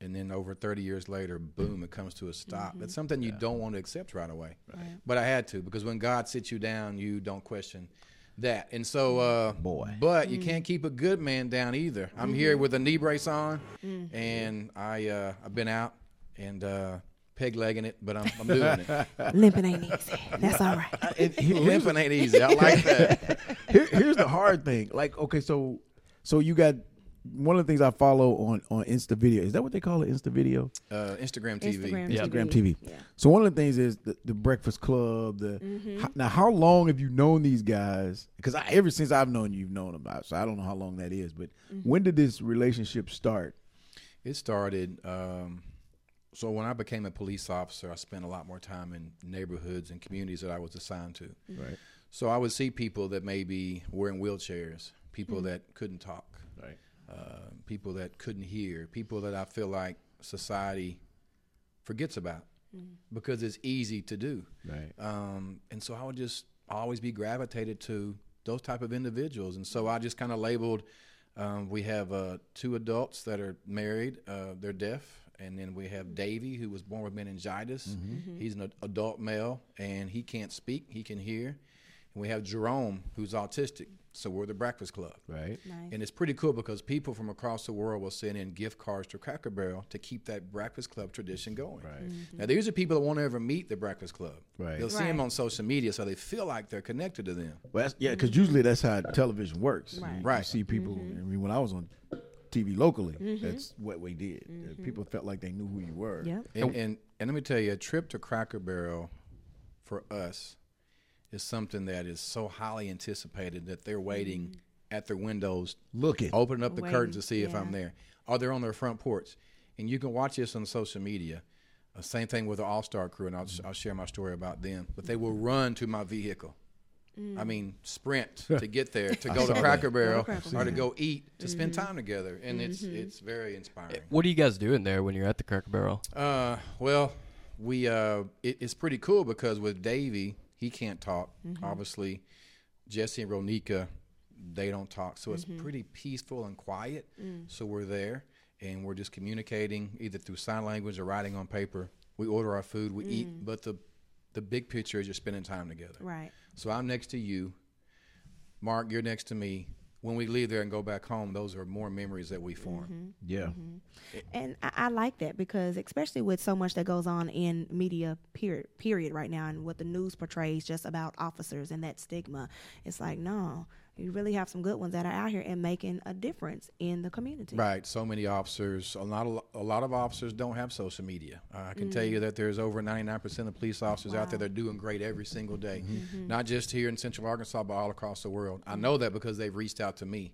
and 0.00 0.14
then 0.14 0.30
over 0.30 0.54
30 0.54 0.82
years 0.82 1.08
later, 1.08 1.38
boom, 1.38 1.82
it 1.82 1.90
comes 1.90 2.14
to 2.14 2.28
a 2.28 2.32
stop. 2.32 2.70
Mm-hmm. 2.70 2.80
That's 2.80 2.94
something 2.94 3.20
you 3.20 3.32
don't 3.32 3.58
want 3.58 3.74
to 3.74 3.80
accept 3.80 4.14
right 4.14 4.30
away. 4.30 4.56
But 5.04 5.18
I 5.18 5.24
had 5.24 5.48
to 5.48 5.62
because 5.62 5.84
when 5.84 5.98
God 5.98 6.28
sits 6.28 6.52
you 6.52 6.58
down, 6.58 6.98
you 6.98 7.18
don't 7.18 7.42
question 7.42 7.88
that. 8.38 8.68
And 8.72 8.86
so, 8.86 9.18
uh, 9.18 9.52
Boy. 9.52 9.96
but 10.00 10.28
you 10.30 10.38
can't 10.38 10.64
keep 10.64 10.84
a 10.84 10.90
good 10.90 11.20
man 11.20 11.48
down 11.48 11.74
either. 11.74 12.10
I'm 12.16 12.32
here 12.34 12.56
with 12.56 12.74
a 12.74 12.78
knee 12.78 12.96
brace 12.96 13.26
on, 13.26 13.60
and 14.12 14.70
I 14.76 15.08
uh, 15.08 15.32
I've 15.44 15.54
been 15.54 15.68
out 15.68 15.94
and 16.36 16.62
uh, 16.62 16.98
peg 17.36 17.56
legging 17.56 17.84
it, 17.84 17.96
but 18.02 18.16
I'm, 18.16 18.30
I'm 18.40 18.46
doing 18.46 18.80
it. 18.80 19.06
Limping 19.34 19.64
ain't 19.64 19.84
easy. 19.84 20.20
That's 20.38 20.60
all 20.60 20.76
right. 20.76 20.86
And 21.18 21.34
here- 21.34 21.54
here's, 21.56 21.84
Limping 21.84 21.96
ain't 21.96 22.12
easy. 22.12 22.42
I 22.42 22.48
like 22.54 22.84
that. 22.84 23.38
here- 23.70 23.86
here's 23.90 24.16
the 24.16 24.28
hard 24.28 24.64
thing. 24.64 24.90
Like, 24.92 25.18
okay, 25.18 25.40
so 25.40 25.80
so 26.22 26.38
you 26.40 26.54
got 26.54 26.76
one 27.34 27.56
of 27.58 27.66
the 27.66 27.70
things 27.70 27.80
I 27.80 27.90
follow 27.90 28.36
on 28.36 28.62
on 28.70 28.84
Insta 28.84 29.16
video. 29.16 29.42
Is 29.42 29.52
that 29.52 29.62
what 29.62 29.72
they 29.72 29.80
call 29.80 30.02
it? 30.02 30.08
Insta 30.10 30.30
video, 30.32 30.70
Uh, 30.90 31.16
Instagram 31.20 31.60
TV. 31.60 31.78
Instagram, 31.90 32.12
Yeah. 32.12 32.22
Instagram 32.26 32.50
TV. 32.50 32.76
Yeah. 32.82 32.98
So 33.16 33.28
one 33.30 33.44
of 33.44 33.54
the 33.54 33.60
things 33.60 33.78
is 33.78 33.96
the, 33.98 34.16
the 34.24 34.34
Breakfast 34.34 34.80
Club. 34.80 35.38
The 35.38 35.58
Mm-hmm. 35.60 36.00
how, 36.00 36.10
now, 36.14 36.28
how 36.28 36.50
long 36.50 36.86
have 36.88 37.00
you 37.00 37.10
known 37.10 37.42
these 37.42 37.62
guys? 37.62 38.28
Because 38.36 38.54
I, 38.54 38.66
ever 38.70 38.90
since 38.90 39.10
I've 39.12 39.28
known 39.28 39.52
you, 39.52 39.60
you've 39.60 39.70
known 39.70 39.94
about. 39.94 40.26
So 40.26 40.36
I 40.36 40.44
don't 40.44 40.56
know 40.56 40.62
how 40.64 40.74
long 40.74 40.96
that 40.96 41.12
is. 41.12 41.32
But 41.32 41.50
Mm-hmm. 41.72 41.88
when 41.88 42.02
did 42.02 42.16
this 42.16 42.40
relationship 42.40 43.10
start? 43.10 43.54
It 44.24 44.34
started. 44.34 45.00
Um, 45.04 45.62
so 46.34 46.50
when 46.50 46.66
I 46.66 46.72
became 46.72 47.04
a 47.06 47.10
police 47.10 47.50
officer, 47.50 47.90
I 47.90 47.96
spent 47.96 48.24
a 48.24 48.28
lot 48.28 48.46
more 48.46 48.60
time 48.60 48.92
in 48.92 49.10
neighborhoods 49.28 49.90
and 49.90 50.00
communities 50.00 50.40
that 50.42 50.50
I 50.50 50.58
was 50.58 50.74
assigned 50.74 51.14
to. 51.16 51.30
Right. 51.48 51.76
So 52.10 52.28
I 52.28 52.36
would 52.36 52.52
see 52.52 52.70
people 52.70 53.08
that 53.08 53.24
maybe 53.24 53.82
were 53.90 54.08
in 54.08 54.20
wheelchairs, 54.20 54.92
people 55.12 55.42
that 55.42 55.74
couldn't 55.74 55.98
talk, 56.00 56.24
Right. 56.32 56.37
Uh, 57.10 57.50
people 57.66 57.92
that 57.94 58.18
couldn't 58.18 58.42
hear, 58.42 58.86
people 58.86 59.20
that 59.22 59.34
I 59.34 59.44
feel 59.44 59.68
like 59.68 59.96
society 60.20 60.98
forgets 61.84 62.16
about 62.16 62.44
because 63.12 63.42
it's 63.42 63.58
easy 63.62 64.02
to 64.02 64.16
do. 64.16 64.44
Right. 64.64 64.92
Um, 64.98 65.60
and 65.70 65.82
so 65.82 65.94
I 65.94 66.02
would 66.04 66.16
just 66.16 66.44
always 66.68 67.00
be 67.00 67.12
gravitated 67.12 67.80
to 67.80 68.14
those 68.44 68.60
type 68.60 68.82
of 68.82 68.92
individuals. 68.92 69.56
And 69.56 69.66
so 69.66 69.86
I 69.86 69.98
just 69.98 70.16
kind 70.16 70.32
of 70.32 70.38
labeled. 70.38 70.82
Um, 71.36 71.68
we 71.70 71.82
have 71.82 72.12
uh, 72.12 72.38
two 72.54 72.74
adults 72.74 73.22
that 73.22 73.40
are 73.40 73.56
married. 73.66 74.18
Uh, 74.26 74.54
they're 74.58 74.72
deaf, 74.72 75.02
and 75.38 75.58
then 75.58 75.74
we 75.74 75.88
have 75.88 76.14
Davy, 76.14 76.56
who 76.56 76.68
was 76.68 76.82
born 76.82 77.02
with 77.02 77.14
meningitis. 77.14 77.96
He's 78.38 78.54
an 78.54 78.72
adult 78.82 79.20
male, 79.20 79.60
and 79.78 80.10
he 80.10 80.22
can't 80.22 80.52
speak. 80.52 80.86
He 80.88 81.02
can 81.02 81.18
hear. 81.18 81.58
And 82.14 82.20
we 82.20 82.28
have 82.28 82.42
Jerome, 82.42 83.04
who's 83.16 83.34
autistic. 83.34 83.86
So 84.18 84.30
we're 84.30 84.46
the 84.46 84.54
Breakfast 84.54 84.94
Club. 84.94 85.14
Right. 85.28 85.60
Nice. 85.64 85.92
And 85.92 86.02
it's 86.02 86.10
pretty 86.10 86.34
cool 86.34 86.52
because 86.52 86.82
people 86.82 87.14
from 87.14 87.30
across 87.30 87.66
the 87.66 87.72
world 87.72 88.02
will 88.02 88.10
send 88.10 88.36
in 88.36 88.50
gift 88.50 88.76
cards 88.76 89.06
to 89.08 89.18
Cracker 89.18 89.48
Barrel 89.48 89.86
to 89.90 89.98
keep 89.98 90.24
that 90.24 90.50
Breakfast 90.50 90.90
Club 90.90 91.12
tradition 91.12 91.54
going. 91.54 91.84
Right. 91.84 92.02
Mm-hmm. 92.02 92.38
Now, 92.38 92.46
these 92.46 92.66
are 92.66 92.72
people 92.72 92.98
that 92.98 93.06
won't 93.06 93.20
ever 93.20 93.38
meet 93.38 93.68
the 93.68 93.76
Breakfast 93.76 94.14
Club. 94.14 94.34
Right. 94.58 94.76
They'll 94.76 94.90
see 94.90 95.04
them 95.04 95.20
on 95.20 95.30
social 95.30 95.64
media, 95.64 95.92
so 95.92 96.04
they 96.04 96.16
feel 96.16 96.46
like 96.46 96.68
they're 96.68 96.82
connected 96.82 97.26
to 97.26 97.34
them. 97.34 97.52
Well, 97.72 97.84
that's, 97.84 97.94
yeah, 97.98 98.10
because 98.10 98.36
usually 98.36 98.60
that's 98.60 98.82
how 98.82 99.00
television 99.02 99.60
works. 99.60 99.98
Right. 99.98 100.16
You, 100.16 100.22
Right. 100.22 100.38
You 100.38 100.44
see 100.44 100.64
people. 100.64 100.94
Mm-hmm. 100.94 101.18
I 101.18 101.22
mean, 101.22 101.40
when 101.40 101.52
I 101.52 101.60
was 101.60 101.72
on 101.72 101.88
TV 102.50 102.76
locally, 102.76 103.14
mm-hmm. 103.14 103.46
that's 103.46 103.72
what 103.78 104.00
we 104.00 104.14
did. 104.14 104.42
Uh, 104.48 104.82
People 104.82 105.04
felt 105.04 105.26
like 105.26 105.40
they 105.40 105.52
knew 105.52 105.68
who 105.68 105.78
you 105.78 105.94
were. 105.94 106.24
Yep. 106.24 106.48
And, 106.56 106.74
and 106.74 106.96
and 107.20 107.30
let 107.30 107.34
me 107.34 107.40
tell 107.40 107.60
you, 107.60 107.70
a 107.72 107.76
trip 107.76 108.08
to 108.10 108.18
Cracker 108.18 108.58
Barrel 108.58 109.10
for 109.84 110.02
us 110.10 110.56
is 111.32 111.42
something 111.42 111.84
that 111.86 112.06
is 112.06 112.20
so 112.20 112.48
highly 112.48 112.88
anticipated 112.88 113.66
that 113.66 113.84
they're 113.84 114.00
waiting 114.00 114.56
at 114.90 115.06
their 115.06 115.16
windows, 115.16 115.76
Looking. 115.92 116.30
opening 116.32 116.64
up 116.64 116.74
the 116.74 116.82
Waiting, 116.82 116.96
curtains 116.96 117.16
to 117.16 117.22
see 117.22 117.42
if 117.42 117.54
I'm 117.54 117.72
there, 117.72 117.94
or 118.26 118.38
they're 118.38 118.52
on 118.52 118.62
their 118.62 118.72
front 118.72 119.00
porch. 119.00 119.36
And 119.78 119.88
you 119.88 119.98
can 119.98 120.12
watch 120.12 120.36
this 120.36 120.56
on 120.56 120.64
social 120.66 121.00
media. 121.00 121.42
Uh, 121.96 122.00
same 122.00 122.26
thing 122.26 122.46
with 122.46 122.58
the 122.58 122.64
All 122.64 122.82
Star 122.82 123.08
crew, 123.08 123.26
and 123.26 123.36
I'll, 123.36 123.46
I'll 123.64 123.72
share 123.72 123.94
my 123.94 124.06
story 124.06 124.32
about 124.32 124.62
them. 124.62 124.88
But 124.96 125.06
they 125.06 125.16
will 125.16 125.32
run 125.32 125.74
to 125.76 125.86
my 125.86 126.04
vehicle. 126.04 126.54
I 127.36 127.42
mean, 127.42 127.74
sprint 127.82 128.36
to 128.46 128.66
get 128.68 128.92
there, 128.92 129.12
to 129.12 129.28
go 129.30 129.46
to 129.46 129.54
saw 129.54 129.60
Cracker 129.60 129.90
Barrel, 129.90 130.24
or 130.54 130.64
to 130.64 130.70
go 130.70 130.94
eat, 130.96 131.26
to 131.40 131.48
spend 131.48 131.74
time 131.74 131.96
together, 131.96 132.40
and 132.44 132.60
it's 132.60 132.82
it's 132.84 133.18
very 133.18 133.56
inspiring. 133.56 133.96
What 134.08 134.24
are 134.24 134.28
you 134.28 134.36
guys 134.36 134.56
doing 134.56 134.84
there 134.84 135.02
when 135.02 135.16
you're 135.16 135.26
at 135.26 135.36
the 135.36 135.42
Cracker 135.42 135.68
Barrel? 135.68 136.00
Uh, 136.14 136.58
well, 136.78 137.12
we 137.58 137.88
uh, 137.88 138.22
it, 138.44 138.58
it's 138.60 138.74
pretty 138.74 138.98
cool 138.98 139.24
because 139.24 139.58
with 139.58 139.82
Davey, 139.82 140.36
he 140.58 140.70
can't 140.70 141.00
talk. 141.00 141.30
Mm-hmm. 141.46 141.64
Obviously, 141.64 142.22
Jesse 142.88 143.22
and 143.22 143.30
Ronika, 143.30 143.86
they 144.52 144.70
don't 144.70 144.90
talk, 144.90 145.18
so 145.18 145.32
it's 145.32 145.44
mm-hmm. 145.44 145.62
pretty 145.62 145.84
peaceful 145.84 146.44
and 146.46 146.56
quiet. 146.56 147.06
Mm. 147.20 147.44
So 147.46 147.64
we're 147.64 147.84
there 147.84 148.24
and 148.60 148.84
we're 148.84 148.94
just 148.94 149.12
communicating 149.12 149.90
either 150.00 150.18
through 150.18 150.36
sign 150.36 150.64
language 150.64 150.98
or 150.98 151.04
writing 151.04 151.36
on 151.36 151.46
paper. 151.46 151.90
We 152.16 152.26
order 152.26 152.54
our 152.56 152.62
food, 152.62 152.92
we 152.92 153.06
eat, 153.06 153.28
mm. 153.28 153.44
but 153.44 153.62
the 153.62 153.76
the 154.34 154.42
big 154.42 154.68
picture 154.68 155.00
is 155.00 155.06
just 155.06 155.18
spending 155.18 155.42
time 155.42 155.68
together. 155.68 155.98
Right. 156.00 156.30
So 156.54 156.70
I'm 156.70 156.86
next 156.86 157.08
to 157.08 157.18
you, 157.18 157.52
Mark. 158.60 158.90
You're 158.90 159.02
next 159.02 159.28
to 159.28 159.34
me. 159.34 159.68
When 160.00 160.14
we 160.14 160.28
leave 160.28 160.48
there 160.48 160.62
and 160.62 160.70
go 160.70 160.82
back 160.82 161.04
home, 161.04 161.32
those 161.32 161.56
are 161.56 161.64
more 161.64 161.90
memories 161.90 162.28
that 162.28 162.40
we 162.40 162.54
form. 162.54 162.84
Mm-hmm. 162.84 163.06
Yeah. 163.26 163.40
Mm-hmm. 163.40 164.16
Mm-hmm. 164.16 164.18
And 164.32 164.56
I, 164.62 164.70
I 164.76 164.88
like 164.88 165.18
that 165.18 165.36
because, 165.36 165.76
especially 165.76 166.20
with 166.20 166.40
so 166.40 166.54
much 166.54 166.74
that 166.74 166.84
goes 166.84 167.06
on 167.06 167.28
in 167.28 167.66
media, 167.68 168.16
period, 168.32 168.68
period, 168.78 169.12
right 169.12 169.30
now, 169.30 169.46
and 169.46 169.64
what 169.64 169.78
the 169.78 169.84
news 169.84 170.14
portrays 170.14 170.64
just 170.64 170.84
about 170.84 171.14
officers 171.18 171.72
and 171.72 171.82
that 171.82 171.98
stigma, 171.98 172.48
it's 172.84 173.00
like, 173.00 173.18
no, 173.18 173.66
you 173.98 174.12
really 174.12 174.32
have 174.32 174.48
some 174.48 174.62
good 174.62 174.76
ones 174.76 174.92
that 174.92 175.04
are 175.04 175.12
out 175.12 175.30
here 175.30 175.42
and 175.44 175.60
making 175.60 176.00
a 176.06 176.14
difference 176.14 176.70
in 176.78 177.02
the 177.02 177.10
community. 177.10 177.56
Right. 177.56 177.86
So 177.86 178.04
many 178.04 178.26
officers. 178.26 178.94
A 178.94 179.02
lot 179.02 179.26
of 179.26 179.42
a 179.54 179.62
lot 179.62 179.82
of 179.82 179.92
officers 179.92 180.32
don't 180.32 180.54
have 180.54 180.72
social 180.72 181.04
media. 181.04 181.42
Uh, 181.54 181.68
I 181.70 181.74
can 181.74 181.90
tell 181.90 182.04
you 182.04 182.20
that 182.20 182.36
there's 182.36 182.58
over 182.58 182.82
99% 182.82 183.48
of 183.48 183.54
police 183.54 183.82
officers 183.82 184.14
out 184.14 184.30
there 184.30 184.38
that 184.38 184.44
are 184.46 184.48
doing 184.48 184.76
great 184.76 185.02
every 185.02 185.26
single 185.26 185.56
day, 185.56 185.82
not 186.14 186.46
just 186.46 186.70
here 186.70 186.88
in 186.88 186.96
Central 186.96 187.26
Arkansas, 187.26 187.62
but 187.62 187.74
all 187.74 187.90
across 187.90 188.22
the 188.22 188.30
world. 188.30 188.62
I 188.66 188.76
know 188.76 188.96
that 188.98 189.12
because 189.12 189.36
they've 189.38 189.54
reached 189.54 189.80
out 189.80 189.96
to 189.98 190.06
me. 190.06 190.32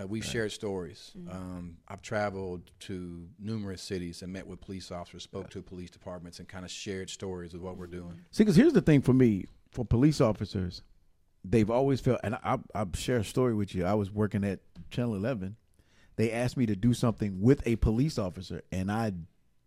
Uh, 0.00 0.06
we've 0.06 0.24
shared 0.24 0.52
stories. 0.52 1.12
Um, 1.30 1.76
I've 1.88 2.00
traveled 2.00 2.70
to 2.80 3.26
numerous 3.40 3.82
cities 3.82 4.22
and 4.22 4.32
met 4.32 4.46
with 4.46 4.60
police 4.60 4.92
officers, 4.92 5.24
spoke 5.24 5.50
to 5.50 5.62
police 5.62 5.90
departments, 5.90 6.38
and 6.38 6.48
kind 6.48 6.64
of 6.64 6.70
shared 6.70 7.10
stories 7.10 7.54
of 7.54 7.60
what 7.60 7.76
we're 7.76 7.88
doing. 7.88 8.20
See, 8.30 8.44
because 8.44 8.54
here's 8.54 8.72
the 8.72 8.80
thing 8.80 9.02
for 9.02 9.12
me, 9.12 9.46
for 9.72 9.84
police 9.84 10.20
officers, 10.20 10.82
they've 11.44 11.70
always 11.70 12.00
felt, 12.00 12.20
and 12.22 12.34
I, 12.36 12.58
I'll 12.74 12.90
share 12.94 13.18
a 13.18 13.24
story 13.24 13.54
with 13.54 13.74
you. 13.74 13.84
I 13.84 13.94
was 13.94 14.10
working 14.10 14.44
at 14.44 14.60
Channel 14.90 15.14
11. 15.14 15.56
They 16.16 16.32
asked 16.32 16.56
me 16.56 16.66
to 16.66 16.76
do 16.76 16.92
something 16.92 17.40
with 17.40 17.66
a 17.66 17.76
police 17.76 18.18
officer, 18.18 18.62
and 18.70 18.90
I 18.90 19.12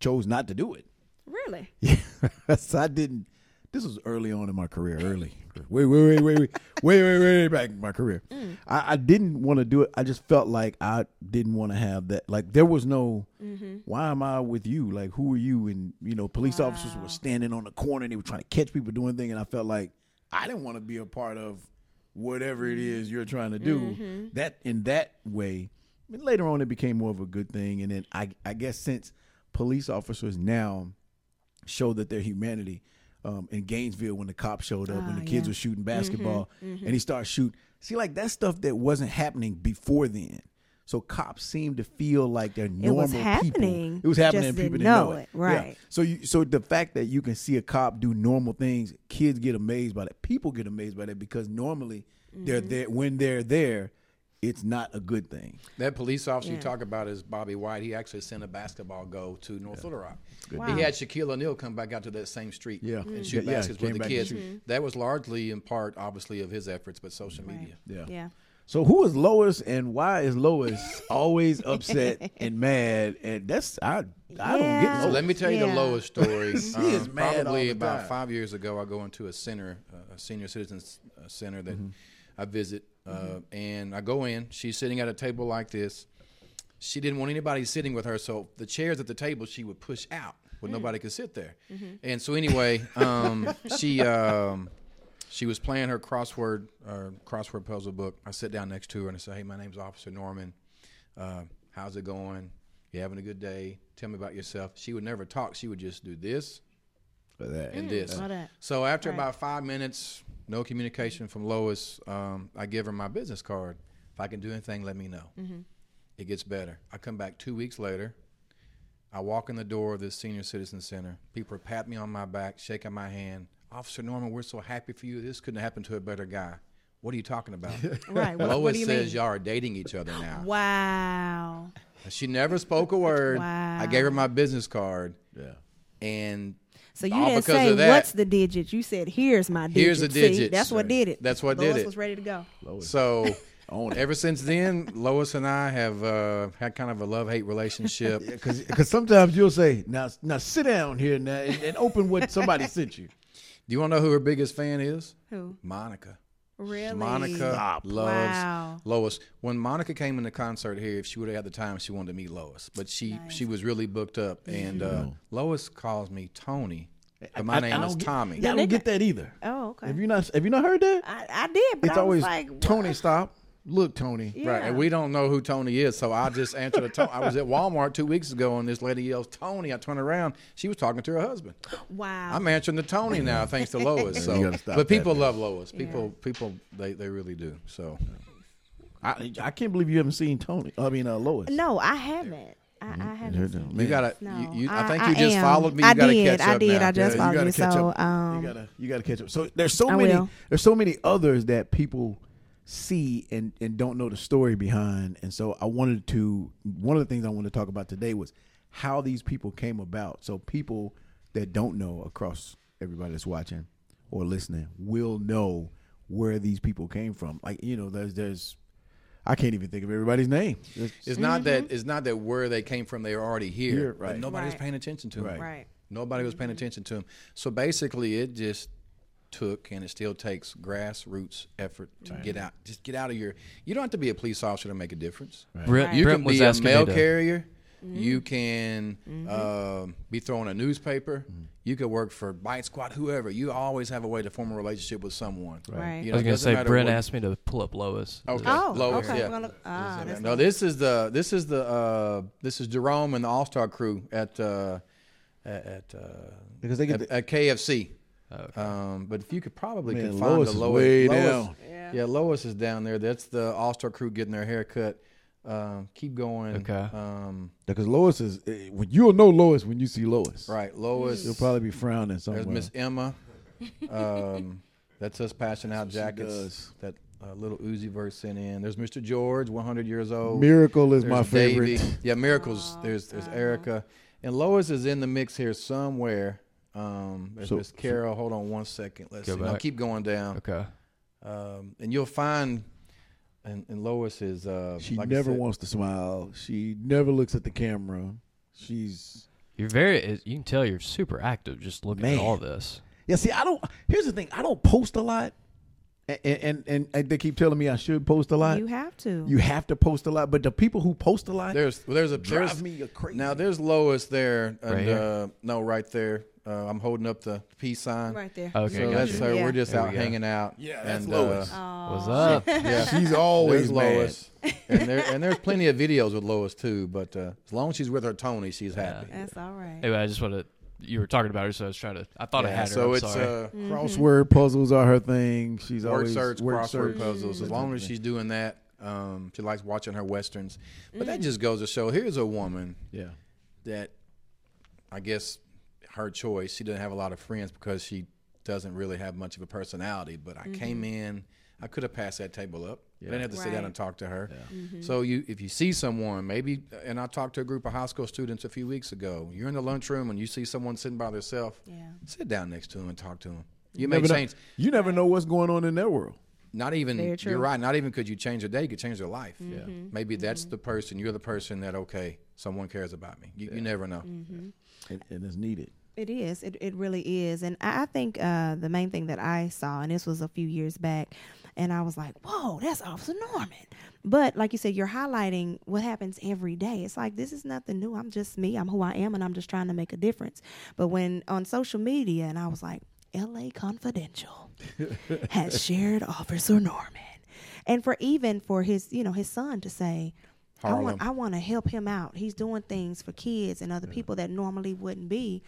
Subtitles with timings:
[0.00, 0.86] chose not to do it.
[1.26, 1.72] Really?
[1.80, 3.26] Yeah, so I didn't.
[3.72, 5.00] This was early on in my career.
[5.02, 5.32] Early,
[5.68, 6.50] wait, wait, wait, wait, wait,
[6.82, 8.22] wait, wait, wait, back in my career.
[8.30, 8.56] Mm.
[8.68, 9.90] I, I didn't want to do it.
[9.96, 12.28] I just felt like I didn't want to have that.
[12.28, 13.26] Like there was no.
[13.42, 13.78] Mm-hmm.
[13.84, 14.90] Why am I with you?
[14.92, 15.66] Like who are you?
[15.66, 18.46] And you know, police officers were standing on the corner and they were trying to
[18.46, 19.90] catch people doing things, and I felt like
[20.34, 21.60] I didn't want to be a part of
[22.12, 24.30] whatever it is you're trying to do.
[24.34, 25.70] That in that way,
[26.12, 27.82] and later on it became more of a good thing.
[27.82, 29.12] And then I I guess since
[29.52, 30.88] police officers now
[31.66, 32.82] show that their humanity.
[33.26, 35.40] Um, in Gainesville, when the cops showed up, when Ah, the kids yeah.
[35.40, 35.48] Mm-hmm.
[35.48, 37.58] were shooting basketball, and he started shooting.
[37.80, 40.40] See, like that stuff that wasn't happening before then.
[40.86, 43.24] So cops seem to feel like they're normal it was people.
[43.24, 45.28] happening, It was happening, just and people didn't didn't know know it.
[45.34, 45.40] Yeah.
[45.40, 45.78] Right.
[45.88, 49.38] So you, so the fact that you can see a cop do normal things, kids
[49.38, 50.20] get amazed by that.
[50.20, 52.68] People get amazed by that because normally they're Mm-hmm.
[52.68, 53.92] there when they're there,
[54.42, 55.58] it's not a good thing.
[55.78, 57.82] That police officer you talk about is Bobby White.
[57.82, 60.18] He actually sent a basketball goal to North Little Rock.
[60.52, 60.66] Wow.
[60.76, 62.98] He had Shaquille O'Neal come back out to that same street Yeah.
[62.98, 63.24] and Mhm.
[63.24, 64.60] shoot Yeah, yeah, baskets came with the back to kids.
[64.66, 67.78] That was largely in part, obviously, of his efforts, but social media.
[67.86, 68.04] Yeah.
[68.06, 68.28] Yeah.
[68.66, 73.16] So who is Lois and why is Lois always upset and mad?
[73.22, 74.04] And that's I
[74.40, 74.80] I don't Yeah.
[74.82, 75.12] get So Lois.
[75.14, 75.74] let me tell you the Yeah.
[75.74, 76.48] Lois story.
[76.54, 78.08] is Um, mad all probably the about time.
[78.08, 81.74] five years ago, I go into a center, uh, a senior citizens uh, center that
[81.74, 81.88] Mm-hmm.
[82.36, 84.46] I visit, uh, and I go in.
[84.50, 86.06] She's sitting at a table like this.
[86.80, 89.78] She didn't want anybody sitting with her, so the chairs at the table she would
[89.78, 91.54] push out, where nobody could sit there.
[92.02, 94.68] And so anyway, um, she um,
[95.34, 98.16] she was playing her crossword uh, crossword puzzle book.
[98.24, 100.52] I sit down next to her and I say, "Hey, my name's Officer Norman.
[101.16, 102.52] Uh, how's it going?
[102.92, 103.80] You having a good day?
[103.96, 105.56] Tell me about yourself." She would never talk.
[105.56, 106.60] She would just do this
[107.36, 107.74] For that.
[107.74, 108.16] and this.
[108.16, 108.50] All that.
[108.60, 109.16] So after Right.
[109.16, 113.76] about five minutes, no communication from Lois, um, I give her my business card.
[114.12, 115.30] If I can do anything, let me know.
[116.16, 116.78] It gets better.
[116.92, 118.14] I come back two weeks later.
[119.12, 121.18] I walk in the door of this senior citizen center.
[121.32, 123.48] People pat me on my back, shaking my hand.
[123.74, 125.20] Officer Norman, we're so happy for you.
[125.20, 126.54] This couldn't happen to a better guy.
[127.00, 127.74] What are you talking about?
[128.08, 128.38] Right.
[128.38, 129.14] What, Lois what do you says mean?
[129.16, 130.42] y'all are dating each other now.
[130.44, 131.70] Wow.
[132.08, 133.38] She never spoke a word.
[133.38, 133.78] Wow.
[133.80, 135.54] I gave her my business card, Yeah.
[136.02, 136.54] and
[136.92, 137.88] So you All didn't because say of that.
[137.88, 138.72] what's the digit.
[138.72, 139.82] You said here's my digit.
[139.82, 140.52] Here's the See, digits.
[140.52, 141.22] that's what did it.
[141.22, 141.78] That's what Lois did it.
[141.80, 142.46] Lois was ready to go.
[142.62, 142.88] Lois.
[142.88, 143.26] So
[143.72, 148.24] ever since then, Lois and I have uh, had kind of a love hate relationship.
[148.26, 152.66] Because sometimes you'll say, now, now sit down here now and, and open what somebody
[152.66, 153.08] sent you.
[153.68, 155.14] Do you want to know who her biggest fan is?
[155.30, 155.56] Who?
[155.62, 156.18] Monica.
[156.58, 156.94] Really?
[156.94, 157.82] Monica Stop.
[157.84, 158.76] loves Wow.
[158.84, 159.18] Lois.
[159.40, 161.90] When Monica came in the concert here, if she would have had the time, she
[161.90, 164.46] wanted to meet Lois, but she she was really booked up.
[164.46, 166.90] And uh, Lois calls me Tony,
[167.34, 168.38] but my I- I name don't is get- Tommy.
[168.38, 169.32] Yeah, I don't get that either.
[169.42, 169.88] Oh, okay.
[169.88, 170.30] Have you not?
[170.32, 171.02] Have you not heard that?
[171.04, 172.88] I, I did, but It's I always was like, Tony.
[172.90, 172.96] what?
[172.96, 173.36] Stop.
[173.66, 174.30] Look, Tony.
[174.36, 174.50] Yeah.
[174.50, 177.08] Right, and we don't know who Tony is, so I just answered a Tony.
[177.10, 179.72] I was at Walmart two weeks ago, and this lady yells Tony.
[179.72, 181.54] I turn around, she was talking to her husband.
[181.88, 182.34] Wow.
[182.34, 184.22] I'm answering the Tony now, thanks to Lois.
[184.22, 185.20] So, but people man.
[185.22, 185.72] love Lois.
[185.72, 187.56] People, people, they, they really do.
[187.66, 187.98] So,
[189.02, 190.72] I, I can't believe you haven't seen Tony.
[190.76, 191.48] I mean, uh, Lois.
[191.48, 192.56] no, I haven't.
[192.82, 193.34] I, I haven't.
[193.40, 193.82] Heard seen that.
[193.82, 194.14] you gotta.
[194.20, 195.42] No, you, you, I think I you just am.
[195.42, 195.82] followed me.
[195.82, 196.38] You I gotta did.
[196.38, 196.80] catch I up did.
[196.80, 196.88] now.
[196.88, 197.52] I just you followed gotta you.
[197.54, 197.98] catch So, up.
[197.98, 199.30] um, you gotta you gotta catch up.
[199.30, 200.28] So there's so I many will.
[200.50, 202.18] there's so many others that people
[202.64, 205.18] see and and don't know the story behind.
[205.22, 208.14] And so I wanted to one of the things I wanted to talk about today
[208.14, 208.32] was
[208.70, 210.24] how these people came about.
[210.24, 210.94] So people
[211.34, 213.66] that don't know across everybody that's watching
[214.10, 215.70] or listening will know
[216.08, 217.40] where these people came from.
[217.42, 218.56] Like you know, there's there's
[219.26, 220.58] I can't even think of everybody's name.
[220.76, 221.66] There's- It's not mm-hmm.
[221.66, 221.72] that.
[221.72, 223.02] It's not that where they came from.
[223.02, 224.20] They are already here, Here, but right.
[224.20, 224.60] nobody was Right.
[224.60, 225.26] paying attention to them.
[225.26, 225.40] Right.
[225.40, 225.66] right.
[225.88, 226.56] Nobody was paying mm-hmm.
[226.56, 227.04] attention to them.
[227.34, 228.68] So basically, it just
[229.38, 232.52] took and it still takes grassroots effort to get out.
[232.64, 233.34] Just get out of your.
[233.64, 235.46] You don't have to be a police officer to make a difference.
[235.66, 237.46] Brent, You Brent can be a asking mail carrier.
[237.84, 237.96] Mm-hmm.
[237.96, 238.96] You can
[239.28, 241.26] um, be throwing a newspaper.
[241.64, 243.30] You could work for Bite Squad, whoever.
[243.30, 245.60] You always have a way to form a relationship with someone.
[245.68, 246.00] Right.
[246.04, 248.22] You I was gonna say matter Brent what- asked me to pull up Lois.
[248.28, 248.44] Okay.
[248.46, 249.18] Oh, Lois, okay.
[249.18, 249.24] yeah.
[249.24, 250.38] We're gonna- ah, no, nice.
[250.38, 254.02] this is the this is the uh, this is Jerome and the All Star crew
[254.12, 254.78] at uh,
[255.44, 255.98] at at, uh,
[256.60, 257.90] Because they get at, the- at KFC.
[258.40, 258.60] Okay.
[258.60, 261.24] Um, but if you could probably Man, could find Lois the is Lois, way Lois-
[261.24, 261.56] down.
[261.68, 261.90] Yeah.
[261.94, 262.98] yeah, Lois is down there.
[262.98, 265.00] That's the All Star crew getting their hair cut.
[265.46, 266.56] Um, keep going.
[266.56, 266.88] Okay.
[266.92, 270.48] Um, Because Lois is eh, when you'll know Lois when you see Lois.
[270.48, 271.22] right, Lois.
[271.24, 272.44] You'll probably be frowning somewhere.
[272.44, 273.14] There's Miss Emma.
[273.90, 274.62] Um,
[274.98, 276.34] that's us passing out That's she jackets.
[276.34, 276.72] does.
[276.80, 278.62] That uh, little Uzi Vert sent in.
[278.62, 279.02] There's Mr.
[279.02, 280.40] George, 100 years old.
[280.40, 281.66] Miracle is There's my favorite.
[281.78, 281.96] Davey.
[282.02, 282.76] Yeah, miracles.
[282.82, 283.84] there's there's Erica,
[284.22, 286.40] and Lois is in the mix here somewhere.
[286.74, 288.14] Um, So- Miss Carol.
[288.14, 289.08] Hold on one second.
[289.10, 289.36] Let's see.
[289.36, 289.60] Now back.
[289.60, 290.64] keep going down, Okay.
[291.22, 292.64] um, and you'll find.
[293.46, 294.46] And, and Lois is.
[294.46, 296.30] Uh, She like never said- wants to smile.
[296.34, 298.14] She never looks at the camera.
[298.54, 300.18] She's You're very.
[300.24, 302.14] You can tell you're super active just looking Man.
[302.18, 302.80] at all this.
[303.06, 303.16] yeah.
[303.16, 303.62] See, I don't.
[303.86, 304.28] Here's the thing.
[304.32, 305.34] I don't post a lot,
[306.08, 308.58] and and, and, and they keep telling me I should post a lot.
[308.58, 309.26] You have to.
[309.28, 312.12] You have to post a lot, but the people who post a lot, There's there's
[312.12, 313.18] a drive there's, me crazy.
[313.18, 316.24] Now there's Lois there, and Right uh, no, right there.
[316.46, 318.12] Uh, I'm holding up the peace sign.
[318.12, 318.52] Right there.
[318.54, 318.96] Okay, so gotcha.
[319.06, 319.34] that's her.
[319.34, 319.44] Yeah.
[319.44, 319.98] We're just There out go.
[319.98, 320.54] hanging out.
[320.58, 321.50] Yeah, that's and, Lois.
[321.50, 321.94] Aw.
[321.94, 322.46] What's up?
[322.46, 323.70] yeah, She's always.
[323.70, 324.28] Lois,
[324.68, 326.86] and there and there's plenty of videos with Lois too.
[326.88, 329.06] But uh, as long as she's with her Tony, she's happy.
[329.10, 329.78] That's all right.
[329.82, 330.44] Anyway, I just want to.
[330.80, 332.06] You were talking about her, so I was trying to.
[332.18, 332.74] I thought I had her.
[332.74, 333.24] so I'm it's sorry.
[333.24, 333.72] uh, Mm-hmm.
[333.72, 335.56] Crossword puzzles are her thing.
[335.58, 336.98] She's word always search, word crossword search.
[336.98, 337.40] puzzles.
[337.40, 340.58] As long as she's doing that, um, she likes watching her westerns.
[340.94, 343.10] But that just goes to show here's a woman Yeah.
[343.64, 343.92] that
[344.92, 345.38] I guess
[345.94, 346.54] her choice.
[346.54, 348.06] She doesn't have a lot of friends because she
[348.44, 350.16] doesn't really have much of a personality.
[350.16, 350.94] But I came mm-hmm.
[350.94, 351.24] in,
[351.62, 352.80] I could have passed that table up.
[353.00, 354.30] I didn't have to sit down and talk to her.
[354.52, 354.80] Mm-hmm.
[354.80, 357.84] So you, if you see someone, maybe, and I talked to a group of high
[357.84, 359.30] school students a few weeks ago.
[359.30, 361.58] You're in the lunchroom and you see someone sitting by themselves.
[361.66, 361.88] Yeah.
[362.06, 363.44] Sit down next to them and talk to them.
[363.74, 364.32] You may Never know- change.
[364.56, 366.14] you never know what's going on in their world.
[366.54, 367.58] Not even you're right.
[367.58, 369.34] Not even could you change their day, you could change their life.
[369.42, 369.70] Mm-hmm.
[369.70, 369.76] Yeah.
[369.90, 370.98] Maybe that's the person.
[370.98, 373.32] You're the person that okay, someone cares about me.
[373.36, 374.02] You, you never know.
[374.06, 374.48] Mm-hmm.
[374.90, 375.72] And, and it's needed.
[375.96, 376.42] It is.
[376.42, 377.42] It, it really is.
[377.42, 380.28] And I, I think uh, the main thing that I saw, and this was a
[380.28, 381.14] few years back,
[381.56, 383.66] and I was like, whoa, that's Officer Norman.
[384.04, 386.82] But like you said, you're highlighting what happens every day.
[386.84, 387.94] It's like, this is nothing new.
[387.94, 388.56] I'm just me.
[388.56, 390.42] I'm who I am, and I'm just trying to make a difference.
[390.76, 392.82] But when on social media, and I was like,
[393.14, 394.50] LA Confidential
[395.30, 397.00] has shared Officer Norman.
[397.66, 400.12] And for even for his, you know, his son to say,
[400.62, 402.16] I want, I want to help him out.
[402.16, 405.42] He's doing things for kids and other people that normally wouldn't be.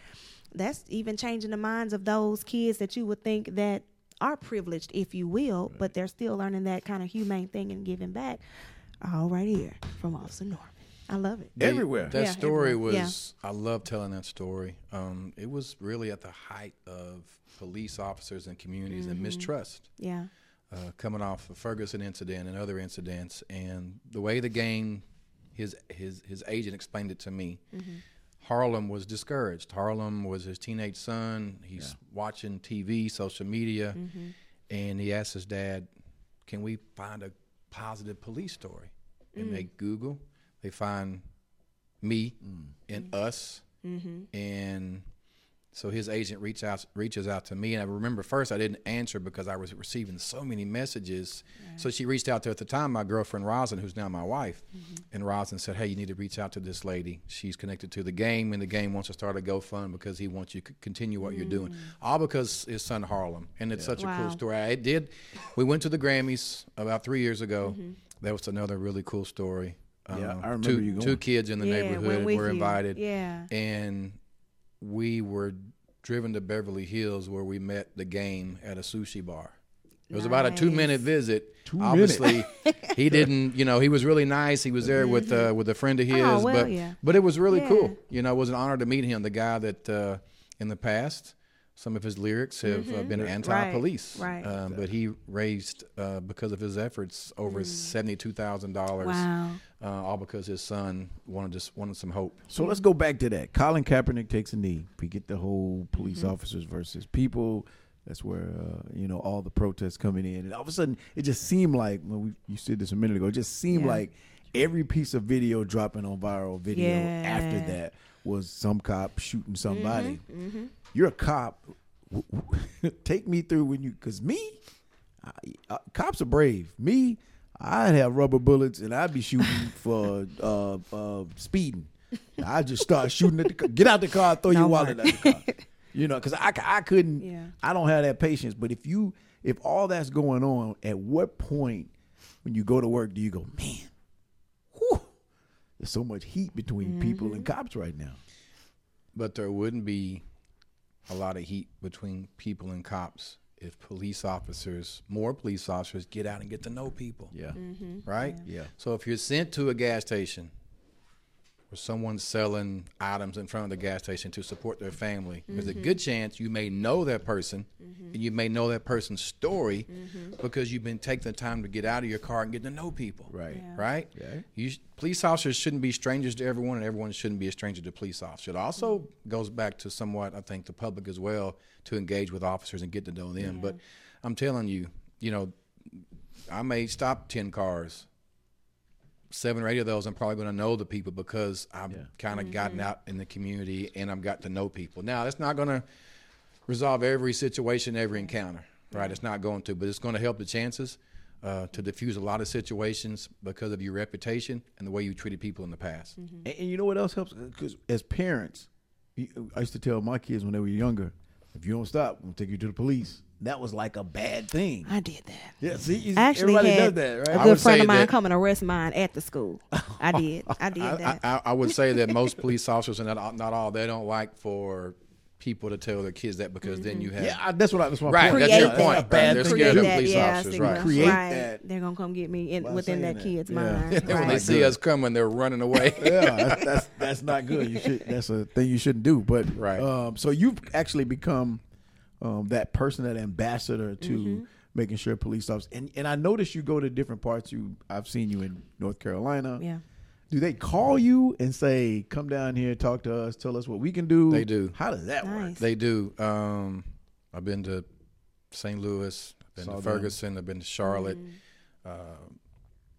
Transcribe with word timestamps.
That's 0.53 0.83
even 0.89 1.17
changing 1.17 1.51
the 1.51 1.57
minds 1.57 1.93
of 1.93 2.05
those 2.05 2.43
kids 2.43 2.77
that 2.79 2.95
you 2.95 3.05
would 3.05 3.23
think 3.23 3.55
that 3.55 3.83
are 4.19 4.35
privileged, 4.37 4.91
if 4.93 5.13
you 5.13 5.27
will, 5.27 5.71
but 5.77 5.93
they're 5.93 6.07
still 6.07 6.37
learning 6.37 6.63
that 6.63 6.83
kind 6.85 7.03
of 7.03 7.09
humane 7.09 7.47
thing 7.47 7.71
and 7.71 7.85
giving 7.85 8.11
back. 8.11 8.39
All 9.13 9.29
right 9.29 9.47
here 9.47 9.73
from 10.01 10.15
Officer 10.15 10.45
Norman. 10.45 10.65
I 11.09 11.15
love 11.17 11.39
it. 11.41 11.51
Everywhere. 11.61 12.09
That 12.09 12.23
Yeah, 12.23 12.31
story 12.31 12.69
everywhere. 12.71 12.93
Yeah. 12.93 13.03
was. 13.03 13.33
I 13.43 13.51
love 13.51 13.83
telling 13.83 14.11
that 14.11 14.25
story. 14.25 14.75
Um, 14.91 15.33
it 15.37 15.49
was 15.49 15.75
really 15.79 16.11
at 16.11 16.21
the 16.21 16.31
height 16.31 16.73
of 16.87 17.21
police 17.59 17.99
officers 17.99 18.47
and 18.47 18.57
communities 18.57 19.03
Mm-hmm. 19.03 19.11
and 19.11 19.21
mistrust. 19.21 19.89
Yeah. 19.97 20.25
uh, 20.73 20.91
coming 20.97 21.21
off 21.21 21.47
the 21.47 21.55
Ferguson 21.55 22.01
incident 22.01 22.49
and 22.49 22.57
other 22.57 22.77
incidents, 22.77 23.41
and 23.49 23.99
the 24.11 24.19
way 24.19 24.41
the 24.41 24.49
game, 24.49 25.01
his 25.53 25.75
his 25.89 26.21
his 26.27 26.43
agent 26.47 26.75
explained 26.75 27.09
it 27.09 27.19
to 27.19 27.31
me. 27.31 27.59
Harlem 28.47 28.87
was 28.87 29.05
discouraged. 29.05 29.73
Harlem 29.73 30.23
was 30.23 30.45
his 30.45 30.57
teenage 30.57 30.95
son. 30.95 31.59
He's 31.63 31.97
watching 32.13 32.59
TV, 32.59 33.11
social 33.11 33.45
media, 33.45 33.93
mm-hmm. 33.97 34.27
and 34.69 35.01
he 35.01 35.13
asked 35.13 35.33
his 35.33 35.45
dad, 35.45 35.87
"Can 36.45 36.61
we 36.61 36.77
find 36.95 37.23
a 37.23 37.31
positive 37.71 38.21
police 38.21 38.53
story?" 38.53 38.89
And 39.35 39.53
they 39.53 39.63
mm. 39.63 39.69
Google, 39.75 40.19
they 40.61 40.69
find 40.69 41.21
me 42.01 42.35
mm. 42.41 42.67
and 42.87 43.13
us, 43.13 43.61
mm-hmm. 43.85 44.23
and 44.33 45.01
so 45.77 45.91
his 45.91 46.09
agent 46.09 46.41
reach 46.41 46.63
out, 46.63 46.83
reaches 46.95 47.27
out 47.27 47.45
to 47.45 47.55
me, 47.55 47.75
and 47.75 47.83
I 47.83 47.85
remember 47.85 48.23
first 48.23 48.51
I 48.51 48.57
didn't 48.57 48.79
answer 48.87 49.19
because 49.19 49.47
I 49.47 49.57
was 49.57 49.75
receiving 49.75 50.17
so 50.17 50.41
many 50.41 50.65
messages. 50.65 51.43
So 51.75 51.91
she 51.91 52.07
reached 52.07 52.27
out 52.27 52.41
to 52.43 52.49
at 52.49 52.57
the 52.57 52.65
time 52.65 52.93
my 52.93 53.03
girlfriend 53.03 53.45
Rosin, 53.45 53.77
who's 53.77 53.95
now 53.95 54.09
my 54.09 54.23
wife, 54.23 54.63
mm-hmm. 54.75 54.95
and 55.13 55.23
Rosin 55.23 55.59
said, 55.59 55.75
"Hey, 55.75 55.85
you 55.85 55.95
need 55.95 56.07
to 56.07 56.15
reach 56.15 56.39
out 56.39 56.51
to 56.53 56.59
this 56.59 56.83
lady. 56.83 57.21
She's 57.27 57.55
connected 57.55 57.91
to 57.91 58.01
the 58.01 58.11
game, 58.11 58.53
and 58.53 58.61
the 58.61 58.65
game 58.65 58.91
wants 58.91 59.05
to 59.05 59.13
start 59.13 59.37
a 59.37 59.39
GoFund 59.39 59.91
because 59.91 60.17
he 60.17 60.27
wants 60.27 60.55
you 60.55 60.61
to 60.61 60.73
continue 60.81 61.21
what 61.21 61.35
you're 61.35 61.45
doing, 61.45 61.73
mm. 61.73 61.77
all 62.01 62.17
because 62.17 62.65
his 62.65 62.81
son 62.81 63.03
Harlem, 63.03 63.47
and 63.59 63.71
it's 63.71 63.85
such 63.85 64.01
a 64.01 64.07
cool 64.17 64.31
story. 64.31 64.57
I 64.57 64.73
did. 64.73 65.09
We 65.55 65.63
went 65.63 65.83
to 65.83 65.89
the 65.89 65.99
Grammys 65.99 66.65
about 66.75 67.03
three 67.03 67.21
years 67.21 67.41
ago. 67.41 67.75
Mm-hmm. 67.77 67.91
That 68.23 68.33
was 68.33 68.47
another 68.47 68.79
really 68.79 69.03
cool 69.05 69.25
story. 69.25 69.75
Yeah, 70.09 70.15
Um, 70.15 70.39
I 70.41 70.47
remember 70.47 70.69
two, 70.69 70.81
you 70.81 70.91
going. 70.93 71.05
two 71.05 71.17
kids 71.17 71.51
in 71.51 71.59
the 71.59 71.67
yeah, 71.67 71.81
neighborhood 71.81 72.25
were 72.25 72.31
you. 72.31 72.43
invited 72.45 72.97
Yeah. 72.97 73.45
and 73.51 74.13
we 74.81 75.21
were 75.21 75.53
driven 76.03 76.33
to 76.33 76.41
Beverly 76.41 76.85
Hills 76.85 77.29
where 77.29 77.43
we 77.43 77.59
met 77.59 77.89
the 77.95 78.05
game 78.05 78.59
at 78.63 78.77
a 78.77 78.81
sushi 78.81 79.25
bar. 79.25 79.51
It 80.09 80.15
was 80.15 80.25
about 80.25 80.45
a 80.45 80.51
two 80.51 80.71
minute 80.71 81.01
visit. 81.01 81.53
Two 81.65 81.81
Obviously, 81.81 82.45
he 82.95 83.09
didn't. 83.09 83.55
You 83.57 83.65
know, 83.65 83.79
he 83.81 83.89
was 83.89 84.05
really 84.05 84.23
nice. 84.23 84.63
He 84.63 84.71
was 84.71 84.87
there 84.87 85.05
with 85.05 85.33
uh, 85.33 85.51
with 85.53 85.67
a 85.67 85.73
friend 85.75 85.99
of 85.99 86.07
his, 86.07 86.23
Oh, 86.23 86.39
well, 86.39 86.63
but 86.63 86.71
yeah. 86.71 86.93
but 87.03 87.17
it 87.17 87.19
was 87.23 87.37
really 87.37 87.59
Yeah. 87.59 87.67
cool. 87.67 87.97
You 88.09 88.21
know, 88.21 88.31
it 88.31 88.35
was 88.37 88.47
an 88.47 88.55
honor 88.55 88.77
to 88.77 88.85
meet 88.85 89.03
him. 89.03 89.21
The 89.21 89.29
guy 89.29 89.59
that 89.59 89.89
uh, 89.89 90.17
in 90.61 90.69
the 90.69 90.77
past. 90.77 91.33
Some 91.79 91.95
of 91.95 92.01
his 92.01 92.17
lyrics 92.17 92.59
have 92.61 92.91
uh, 92.91 93.03
been 93.03 93.21
anti-police, 93.23 94.17
right. 94.19 94.41
Um, 94.43 94.73
but 94.75 94.89
he 94.89 95.09
raised 95.27 95.83
uh, 95.95 96.21
because 96.21 96.51
of 96.51 96.59
his 96.59 96.75
efforts 96.75 97.31
over 97.37 97.63
seventy-two 97.63 98.31
thousand 98.31 98.73
dollars, 98.73 99.05
Wow. 99.09 99.51
uh, 99.83 99.87
all 99.87 100.17
because 100.17 100.47
his 100.47 100.59
son 100.59 101.11
wanted 101.27 101.51
just 101.51 101.77
wanted 101.77 101.95
some 101.95 102.09
hope. 102.09 102.35
So 102.47 102.63
let's 102.65 102.79
go 102.79 102.95
back 102.95 103.19
to 103.19 103.29
that. 103.29 103.53
Colin 103.53 103.83
Kaepernick 103.83 104.27
takes 104.27 104.53
a 104.53 104.57
knee. 104.57 104.85
We 104.99 105.07
get 105.07 105.27
the 105.27 105.37
whole 105.37 105.87
police 105.91 106.23
officers 106.23 106.63
versus 106.63 107.05
people. 107.05 107.67
That's 108.07 108.23
where 108.23 108.49
uh, 108.59 108.81
you 108.95 109.07
know 109.07 109.19
all 109.19 109.43
the 109.43 109.51
protests 109.51 109.97
coming 109.97 110.25
in, 110.25 110.45
and 110.45 110.53
all 110.55 110.61
of 110.63 110.67
a 110.67 110.71
sudden 110.71 110.97
it 111.15 111.21
just 111.21 111.43
seemed 111.43 111.75
like 111.75 112.01
well, 112.03 112.21
we, 112.21 112.33
you 112.47 112.57
said 112.57 112.79
this 112.79 112.91
a 112.91 112.95
minute 112.95 113.17
ago. 113.17 113.27
It 113.27 113.33
just 113.33 113.59
seemed 113.59 113.83
Yeah. 113.83 113.91
like 113.91 114.11
every 114.55 114.83
piece 114.83 115.13
of 115.13 115.21
video 115.23 115.63
dropping 115.63 116.05
on 116.05 116.17
viral 116.17 116.59
video 116.59 116.89
after 117.23 117.59
that 117.71 117.93
was 118.23 118.49
some 118.49 118.79
cop 118.79 119.19
shooting 119.19 119.55
somebody. 119.55 120.19
Mm-hmm. 120.35 120.65
You're 120.97 121.09
a 121.09 121.11
cop. 121.11 121.63
W- 122.11 122.23
w- 122.81 122.95
Take 123.03 123.27
me 123.27 123.43
through 123.43 123.65
when 123.65 123.83
you, 123.83 123.93
cause 123.99 124.19
me, 124.19 124.39
I, 125.23 125.31
uh, 125.69 125.77
cops 125.93 126.23
are 126.23 126.25
brave. 126.25 126.73
Me, 126.79 127.19
I'd 127.59 127.93
have 127.93 128.15
rubber 128.15 128.39
bullets 128.39 128.79
and 128.79 128.95
I'd 128.95 129.13
be 129.13 129.21
shooting 129.21 129.45
for 129.75 130.25
uh, 130.41 130.79
uh, 130.91 131.25
speeding. 131.35 131.87
I 132.43 132.63
just 132.63 132.81
start 132.81 133.11
shooting 133.11 133.39
at 133.41 133.47
the 133.49 133.53
car. 133.53 133.67
Get 133.67 133.85
out 133.85 134.01
the 134.01 134.07
car, 134.07 134.35
throw 134.37 134.49
your 134.51 134.65
wallet 134.67 134.97
more. 134.97 135.05
out 135.05 135.13
the 135.23 135.31
car. 135.33 135.43
You 135.93 136.07
know, 136.07 136.15
because 136.15 136.33
I, 136.33 136.51
I 136.63 136.81
couldn't, 136.81 137.21
Yeah. 137.21 137.45
I 137.63 137.73
don't 137.73 137.89
have 137.89 138.03
that 138.03 138.19
patience. 138.19 138.53
But 138.53 138.71
if 138.71 138.85
you, 138.85 139.13
if 139.43 139.57
all 139.63 139.87
that's 139.87 140.11
going 140.11 140.43
on, 140.43 140.75
at 140.83 140.97
what 140.97 141.37
point 141.39 141.89
when 142.43 142.53
you 142.55 142.63
go 142.63 142.79
to 142.81 142.87
work 142.87 143.13
do 143.15 143.21
you 143.21 143.31
go, 143.31 143.45
man, 143.57 143.87
whew, 144.73 145.01
there's 145.79 145.89
so 145.91 146.03
much 146.03 146.23
heat 146.25 146.55
between 146.55 146.99
people 146.99 147.33
and 147.33 147.43
cops 147.45 147.75
right 147.75 147.95
now. 147.97 148.13
But 149.15 149.33
there 149.35 149.51
wouldn't 149.51 149.85
be 149.85 150.21
a 151.09 151.13
lot 151.13 151.37
of 151.37 151.43
heat 151.43 151.69
between 151.81 152.27
people 152.37 152.71
and 152.71 152.83
cops 152.83 153.37
if 153.59 153.79
police 153.79 154.23
officers, 154.23 155.01
more 155.07 155.33
police 155.33 155.67
officers, 155.67 156.05
get 156.05 156.25
out 156.25 156.41
and 156.41 156.49
get 156.49 156.63
to 156.63 156.69
know 156.69 156.91
people. 156.91 157.29
Yeah. 157.33 157.51
Mm-hmm. 157.51 157.99
Right? 158.05 158.37
Yeah. 158.45 158.65
So 158.77 158.93
if 158.93 159.07
you're 159.07 159.17
sent 159.17 159.51
to 159.53 159.69
a 159.69 159.73
gas 159.73 160.03
station 160.03 160.51
where 161.69 161.77
someone's 161.77 162.23
selling 162.23 162.85
items 163.01 163.37
in 163.37 163.45
front 163.45 163.65
of 163.65 163.69
the 163.69 163.77
gas 163.77 164.01
station 164.03 164.31
to 164.31 164.41
support 164.41 164.79
their 164.79 164.91
family, 164.91 165.43
there's 165.49 165.67
a 165.67 165.73
mm-hmm. 165.73 165.81
good 165.81 165.99
chance 165.99 166.39
you 166.39 166.49
may 166.49 166.69
know 166.69 167.03
that 167.03 167.25
person 167.25 167.65
mm-hmm. 167.83 168.13
and 168.13 168.23
you 168.23 168.31
may 168.31 168.47
know 168.47 168.69
that 168.69 168.85
person's 168.85 169.21
story 169.21 169.85
mm-hmm. 169.91 170.31
because 170.41 170.71
you've 170.71 170.83
been 170.83 170.99
taking 170.99 171.23
the 171.23 171.33
time 171.33 171.61
to 171.63 171.67
get 171.67 171.83
out 171.83 172.03
of 172.03 172.09
your 172.09 172.19
car 172.19 172.43
and 172.43 172.53
get 172.53 172.63
to 172.63 172.69
know 172.69 172.89
people. 172.89 173.25
Right. 173.31 173.57
Yeah. 173.57 173.75
Right? 173.75 174.07
Yeah. 174.17 174.39
You 174.55 174.69
sh- 174.69 174.79
police 174.95 175.25
officers 175.25 175.57
shouldn't 175.57 175.81
be 175.81 175.91
strangers 175.91 176.35
to 176.35 176.45
everyone, 176.45 176.77
and 176.77 176.85
everyone 176.85 177.11
shouldn't 177.11 177.39
be 177.39 177.49
a 177.49 177.51
stranger 177.51 177.81
to 177.81 177.91
police 177.91 178.21
officers. 178.21 178.55
It 178.55 178.57
also 178.57 179.05
goes 179.27 179.49
back 179.49 179.77
to 179.79 179.89
somewhat, 179.89 180.35
I 180.35 180.41
think, 180.41 180.65
the 180.65 180.73
public 180.73 181.09
as 181.09 181.19
well 181.19 181.57
to 181.85 181.97
engage 181.97 182.31
with 182.31 182.43
officers 182.43 182.81
and 182.81 182.91
get 182.91 183.03
to 183.05 183.11
know 183.11 183.33
them. 183.33 183.59
But 183.59 183.75
I'm 184.23 184.35
telling 184.35 184.69
you, 184.69 184.87
you 185.19 185.31
know, 185.31 185.51
I 186.49 186.61
may 186.61 186.87
stop 186.87 187.27
ten 187.27 187.51
cars. 187.51 188.05
Seven 189.29 189.61
or 189.63 189.67
eight 189.67 189.77
of 189.77 189.85
those, 189.85 190.05
I'm 190.05 190.13
probably 190.13 190.35
going 190.35 190.47
to 190.47 190.53
know 190.55 190.75
the 190.75 190.85
people 190.85 191.11
because 191.11 191.67
I've 191.73 191.91
Yeah. 191.91 191.97
kind 192.17 192.39
of 192.39 192.45
mm-hmm. 192.45 192.53
gotten 192.53 192.79
out 192.79 193.01
in 193.07 193.17
the 193.17 193.25
community 193.25 193.91
and 193.95 194.09
I've 194.09 194.21
got 194.21 194.41
to 194.43 194.49
know 194.49 194.69
people. 194.69 195.03
Now, 195.03 195.25
that's 195.25 195.39
not 195.39 195.55
going 195.55 195.67
to 195.67 195.83
resolve 196.67 197.03
every 197.03 197.33
situation, 197.33 197.95
every 197.95 198.19
encounter, 198.19 198.63
right? 198.93 199.11
It's 199.11 199.23
not 199.23 199.41
going 199.41 199.63
to, 199.63 199.75
but 199.75 199.89
it's 199.89 199.99
going 199.99 200.15
to 200.15 200.21
help 200.21 200.37
the 200.37 200.45
chances 200.45 200.97
uh, 201.43 201.67
to 201.67 201.81
diffuse 201.81 202.15
a 202.17 202.19
lot 202.21 202.41
of 202.41 202.47
situations 202.47 203.29
because 203.43 203.71
of 203.71 203.81
your 203.81 203.93
reputation 203.93 204.61
and 204.77 204.87
the 204.87 204.91
way 204.91 205.03
you 205.03 205.13
treated 205.13 205.39
people 205.39 205.63
in 205.63 205.71
the 205.71 205.77
past. 205.77 206.19
Mm-hmm. 206.19 206.35
And, 206.45 206.55
and 206.59 206.69
you 206.69 206.77
know 206.77 206.85
what 206.85 206.97
else 206.97 207.13
helps? 207.13 207.33
Uh, 207.33 207.49
because 207.51 207.75
as 207.89 208.01
parents, 208.01 208.69
I 209.55 209.59
used 209.59 209.73
to 209.73 209.79
tell 209.79 210.01
my 210.01 210.19
kids 210.19 210.43
when 210.43 210.53
they 210.53 210.59
were 210.59 210.67
younger, 210.67 211.11
if 211.53 211.65
you 211.65 211.73
don't 211.73 211.85
stop, 211.85 212.19
we'll 212.21 212.33
take 212.33 212.49
you 212.49 212.57
to 212.57 212.67
the 212.67 212.73
police. 212.73 213.21
That 213.41 213.59
was 213.59 213.71
like 213.73 213.97
a 213.97 214.03
bad 214.03 214.49
thing. 214.49 214.87
I 214.89 214.99
did 214.99 215.21
that. 215.27 215.53
Yeah, 215.61 215.77
see, 215.77 215.95
you- 215.95 216.15
I 216.17 216.21
actually 216.21 216.55
everybody 216.55 216.69
had 216.69 216.95
does 216.95 217.03
that, 217.03 217.13
a 217.13 217.19
right? 217.19 217.29
I 217.39 217.43
good 217.43 217.49
would 217.51 217.59
friend 217.61 217.81
of 217.81 217.87
mine 217.87 217.99
that- 217.99 218.09
come 218.09 218.25
and 218.25 218.33
arrest 218.33 218.63
mine 218.63 218.93
at 218.93 219.13
the 219.13 219.21
school. 219.21 219.61
I 219.99 220.11
did. 220.11 220.43
I 220.59 220.69
did 220.71 220.83
I, 220.83 220.95
that. 220.95 221.19
I, 221.23 221.41
I 221.45 221.53
would 221.53 221.71
say 221.71 221.93
that 221.93 222.09
most 222.11 222.37
police 222.37 222.67
officers, 222.67 222.99
and 222.99 223.07
not, 223.13 223.35
not 223.35 223.53
all, 223.53 223.69
they 223.71 223.85
don't 223.85 224.05
like 224.07 224.35
for 224.37 224.95
people 225.39 225.69
to 225.69 225.77
tell 225.77 226.01
their 226.01 226.11
kids 226.11 226.37
that 226.37 226.51
because 226.51 226.81
then 226.81 226.99
you 226.99 227.11
have 227.11 227.23
yeah, 227.23 227.51
that's 227.51 227.71
what 227.71 227.79
I, 227.83 227.89
that's 227.89 228.01
my 228.01 228.09
Right, 228.09 228.31
point. 228.31 228.39
that's 228.47 228.57
your 228.59 228.69
that. 228.69 228.77
point. 228.77 228.97
A 228.97 229.01
right? 229.01 229.09
They're 229.11 229.43
thing. 229.43 229.53
scared 229.53 229.59
to 229.61 229.69
of 229.69 229.75
do. 229.75 229.81
that, 229.83 229.95
police 229.97 230.13
yeah, 230.13 230.31
officers, 230.39 230.59
right? 230.59 230.81
Create 230.81 231.07
right. 231.09 231.29
that. 231.29 231.67
They're 231.67 231.79
gonna 231.79 231.95
come 231.95 232.13
get 232.13 232.29
me 232.31 232.51
in, 232.53 232.63
within 232.73 233.01
that 233.01 233.15
that. 233.17 233.23
kid's 233.23 233.49
Yeah. 233.51 233.55
mind. 233.61 233.93
And 233.93 234.07
when 234.19 234.27
they 234.29 234.39
see 234.39 234.63
us 234.63 234.77
coming, 234.77 235.13
they're 235.13 235.29
running 235.29 235.61
away. 235.61 235.93
yeah, 236.03 236.21
that's, 236.35 236.65
that's 236.65 236.89
that's 236.97 237.21
not 237.21 237.45
good. 237.45 237.69
You 237.69 237.79
should 237.79 238.03
that's 238.07 238.31
a 238.31 238.45
thing 238.45 238.67
you 238.67 238.79
shouldn't 238.79 239.03
do. 239.03 239.21
But 239.21 239.55
Right. 239.55 239.79
Um, 239.79 240.17
so 240.17 240.31
you've 240.31 240.57
actually 240.73 241.03
become 241.03 241.59
um, 242.21 242.47
that 242.49 242.73
person, 242.73 243.05
that 243.05 243.17
ambassador 243.17 243.95
to 243.95 244.17
Mm-hmm. 244.17 244.43
making 244.75 244.97
sure 244.97 245.15
police 245.15 245.49
officers. 245.49 245.69
And 245.71 245.89
and 245.95 246.07
I 246.07 246.15
noticed 246.15 246.55
you 246.55 246.61
go 246.61 246.79
to 246.79 246.89
different 246.89 247.21
parts. 247.21 247.51
You 247.51 247.75
I've 247.89 248.07
seen 248.07 248.29
you 248.29 248.41
in 248.41 248.61
North 248.79 248.99
Carolina. 248.99 249.59
Yeah. 249.61 249.79
Do 250.29 250.39
they 250.41 250.51
call 250.53 250.99
you 250.99 251.35
and 251.39 251.55
say, 251.55 252.05
"Come 252.09 252.27
down 252.27 252.55
here, 252.55 252.75
talk 252.75 253.03
to 253.03 253.15
us, 253.15 253.35
tell 253.37 253.55
us 253.55 253.67
what 253.67 253.79
we 253.79 253.91
can 253.91 254.07
do"? 254.07 254.29
They 254.31 254.43
do. 254.45 254.71
How 254.75 254.91
does 254.91 255.05
that 255.05 255.25
work? 255.25 255.55
They 255.55 255.73
do. 255.75 256.13
Um, 256.19 256.83
I've 257.33 257.45
been 257.45 257.63
to 257.63 257.85
St. 258.51 258.79
Louis, 258.79 259.35
I've 259.41 259.55
been 259.55 259.65
Saw 259.65 259.75
to 259.77 259.81
them. 259.81 259.93
Ferguson, 259.93 260.37
I've 260.37 260.45
been 260.45 260.59
to 260.59 260.65
Charlotte, 260.65 261.17
Mm-hmm. 261.17 261.89
uh, 261.89 261.93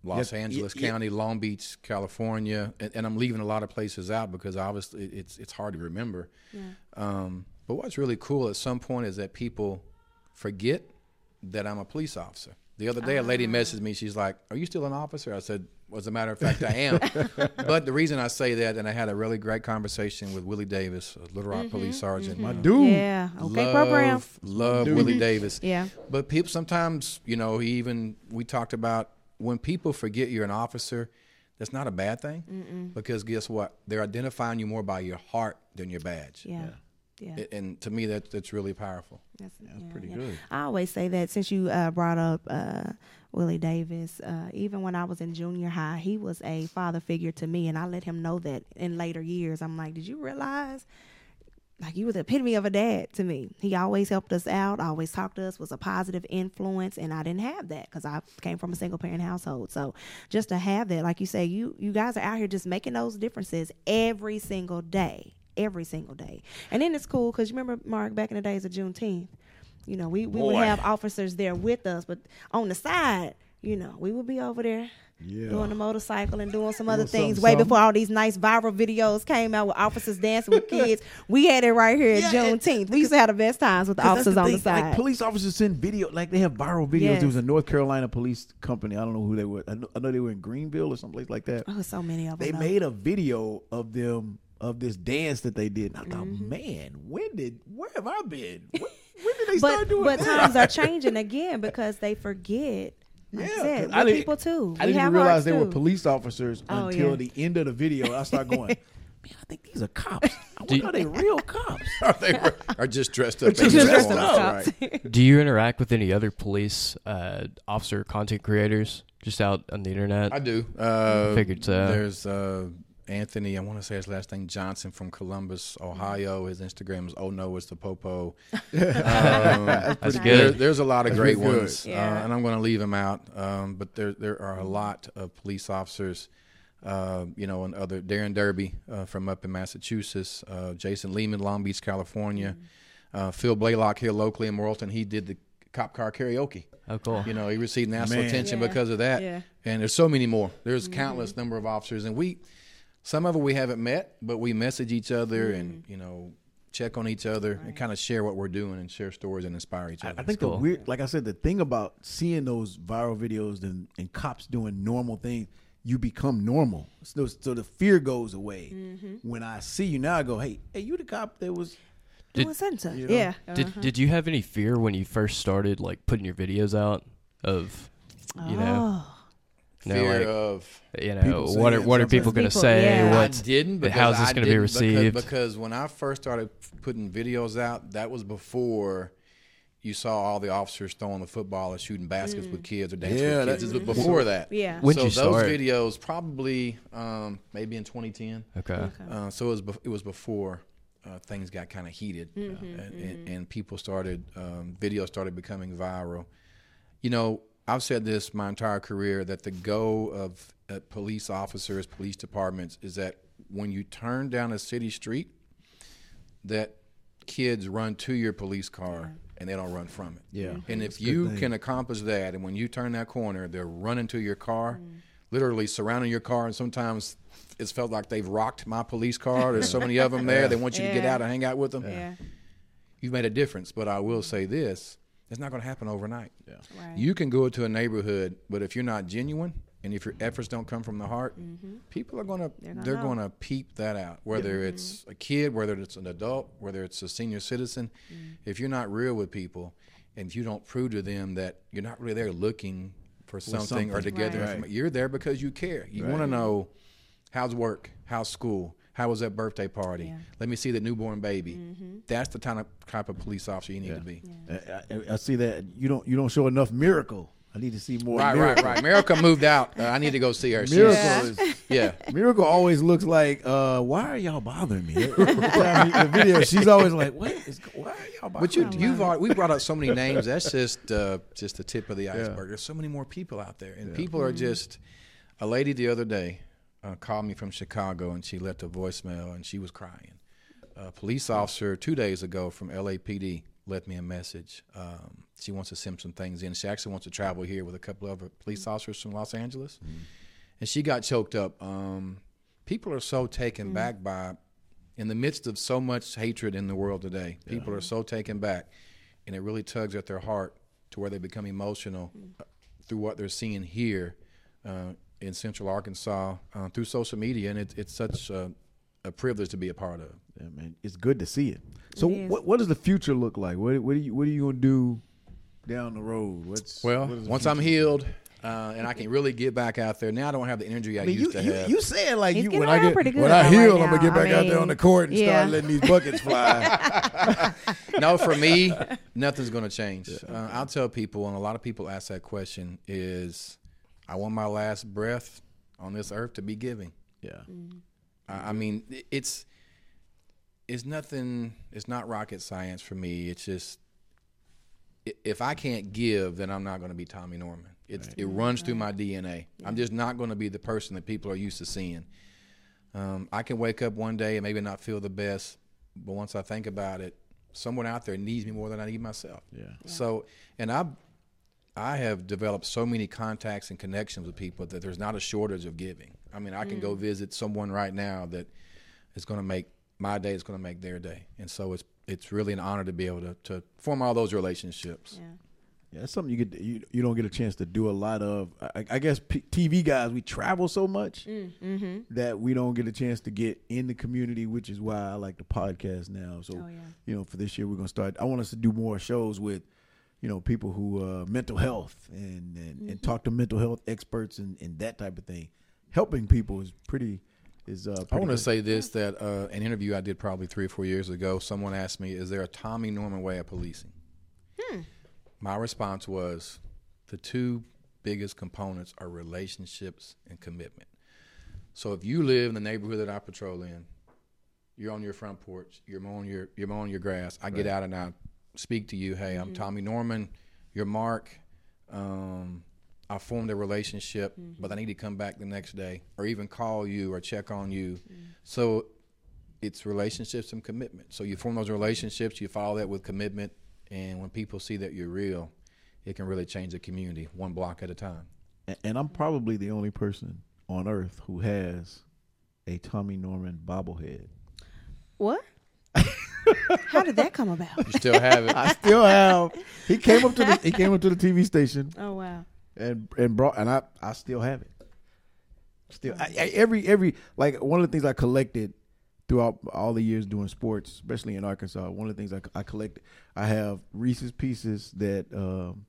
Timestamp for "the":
12.78-12.88, 17.86-17.92, 52.12-52.20, 68.36-68.42, 72.68-72.74, 75.70-75.74, 83.28-83.32, 83.96-84.06, 84.52-84.58, 107.16-107.32, 107.66-107.72, 119.82-119.90, 127.66-127.76, 145.26-145.36, 160.50-160.56, 161.24-161.32, 167.54-167.64, 170.98-171.04, 190.40-190.48, 191.20-191.26, 209.42-209.50, 240.98-241.06, 262.30-262.40, 274.94-276.10, 281.56-281.64, 281.96-282.04, 285.72-285.86, 305.08-305.14, 306.68-306.74, 322.68-322.74, 325.94-326.00, 327.24-327.30, 330.60-330.66, 334.68-334.76, 360.50-360.58, 365.00-365.08, 393.86-393.94, 395.38-395.44, 417.08-417.16, 422.54-422.60, 435.38-435.46, 446.72-446.78, 449.56-449.70, 460.44-460.56, 461.10-461.16, 467.86-467.92, 469.94-470.02, 472.16-472.20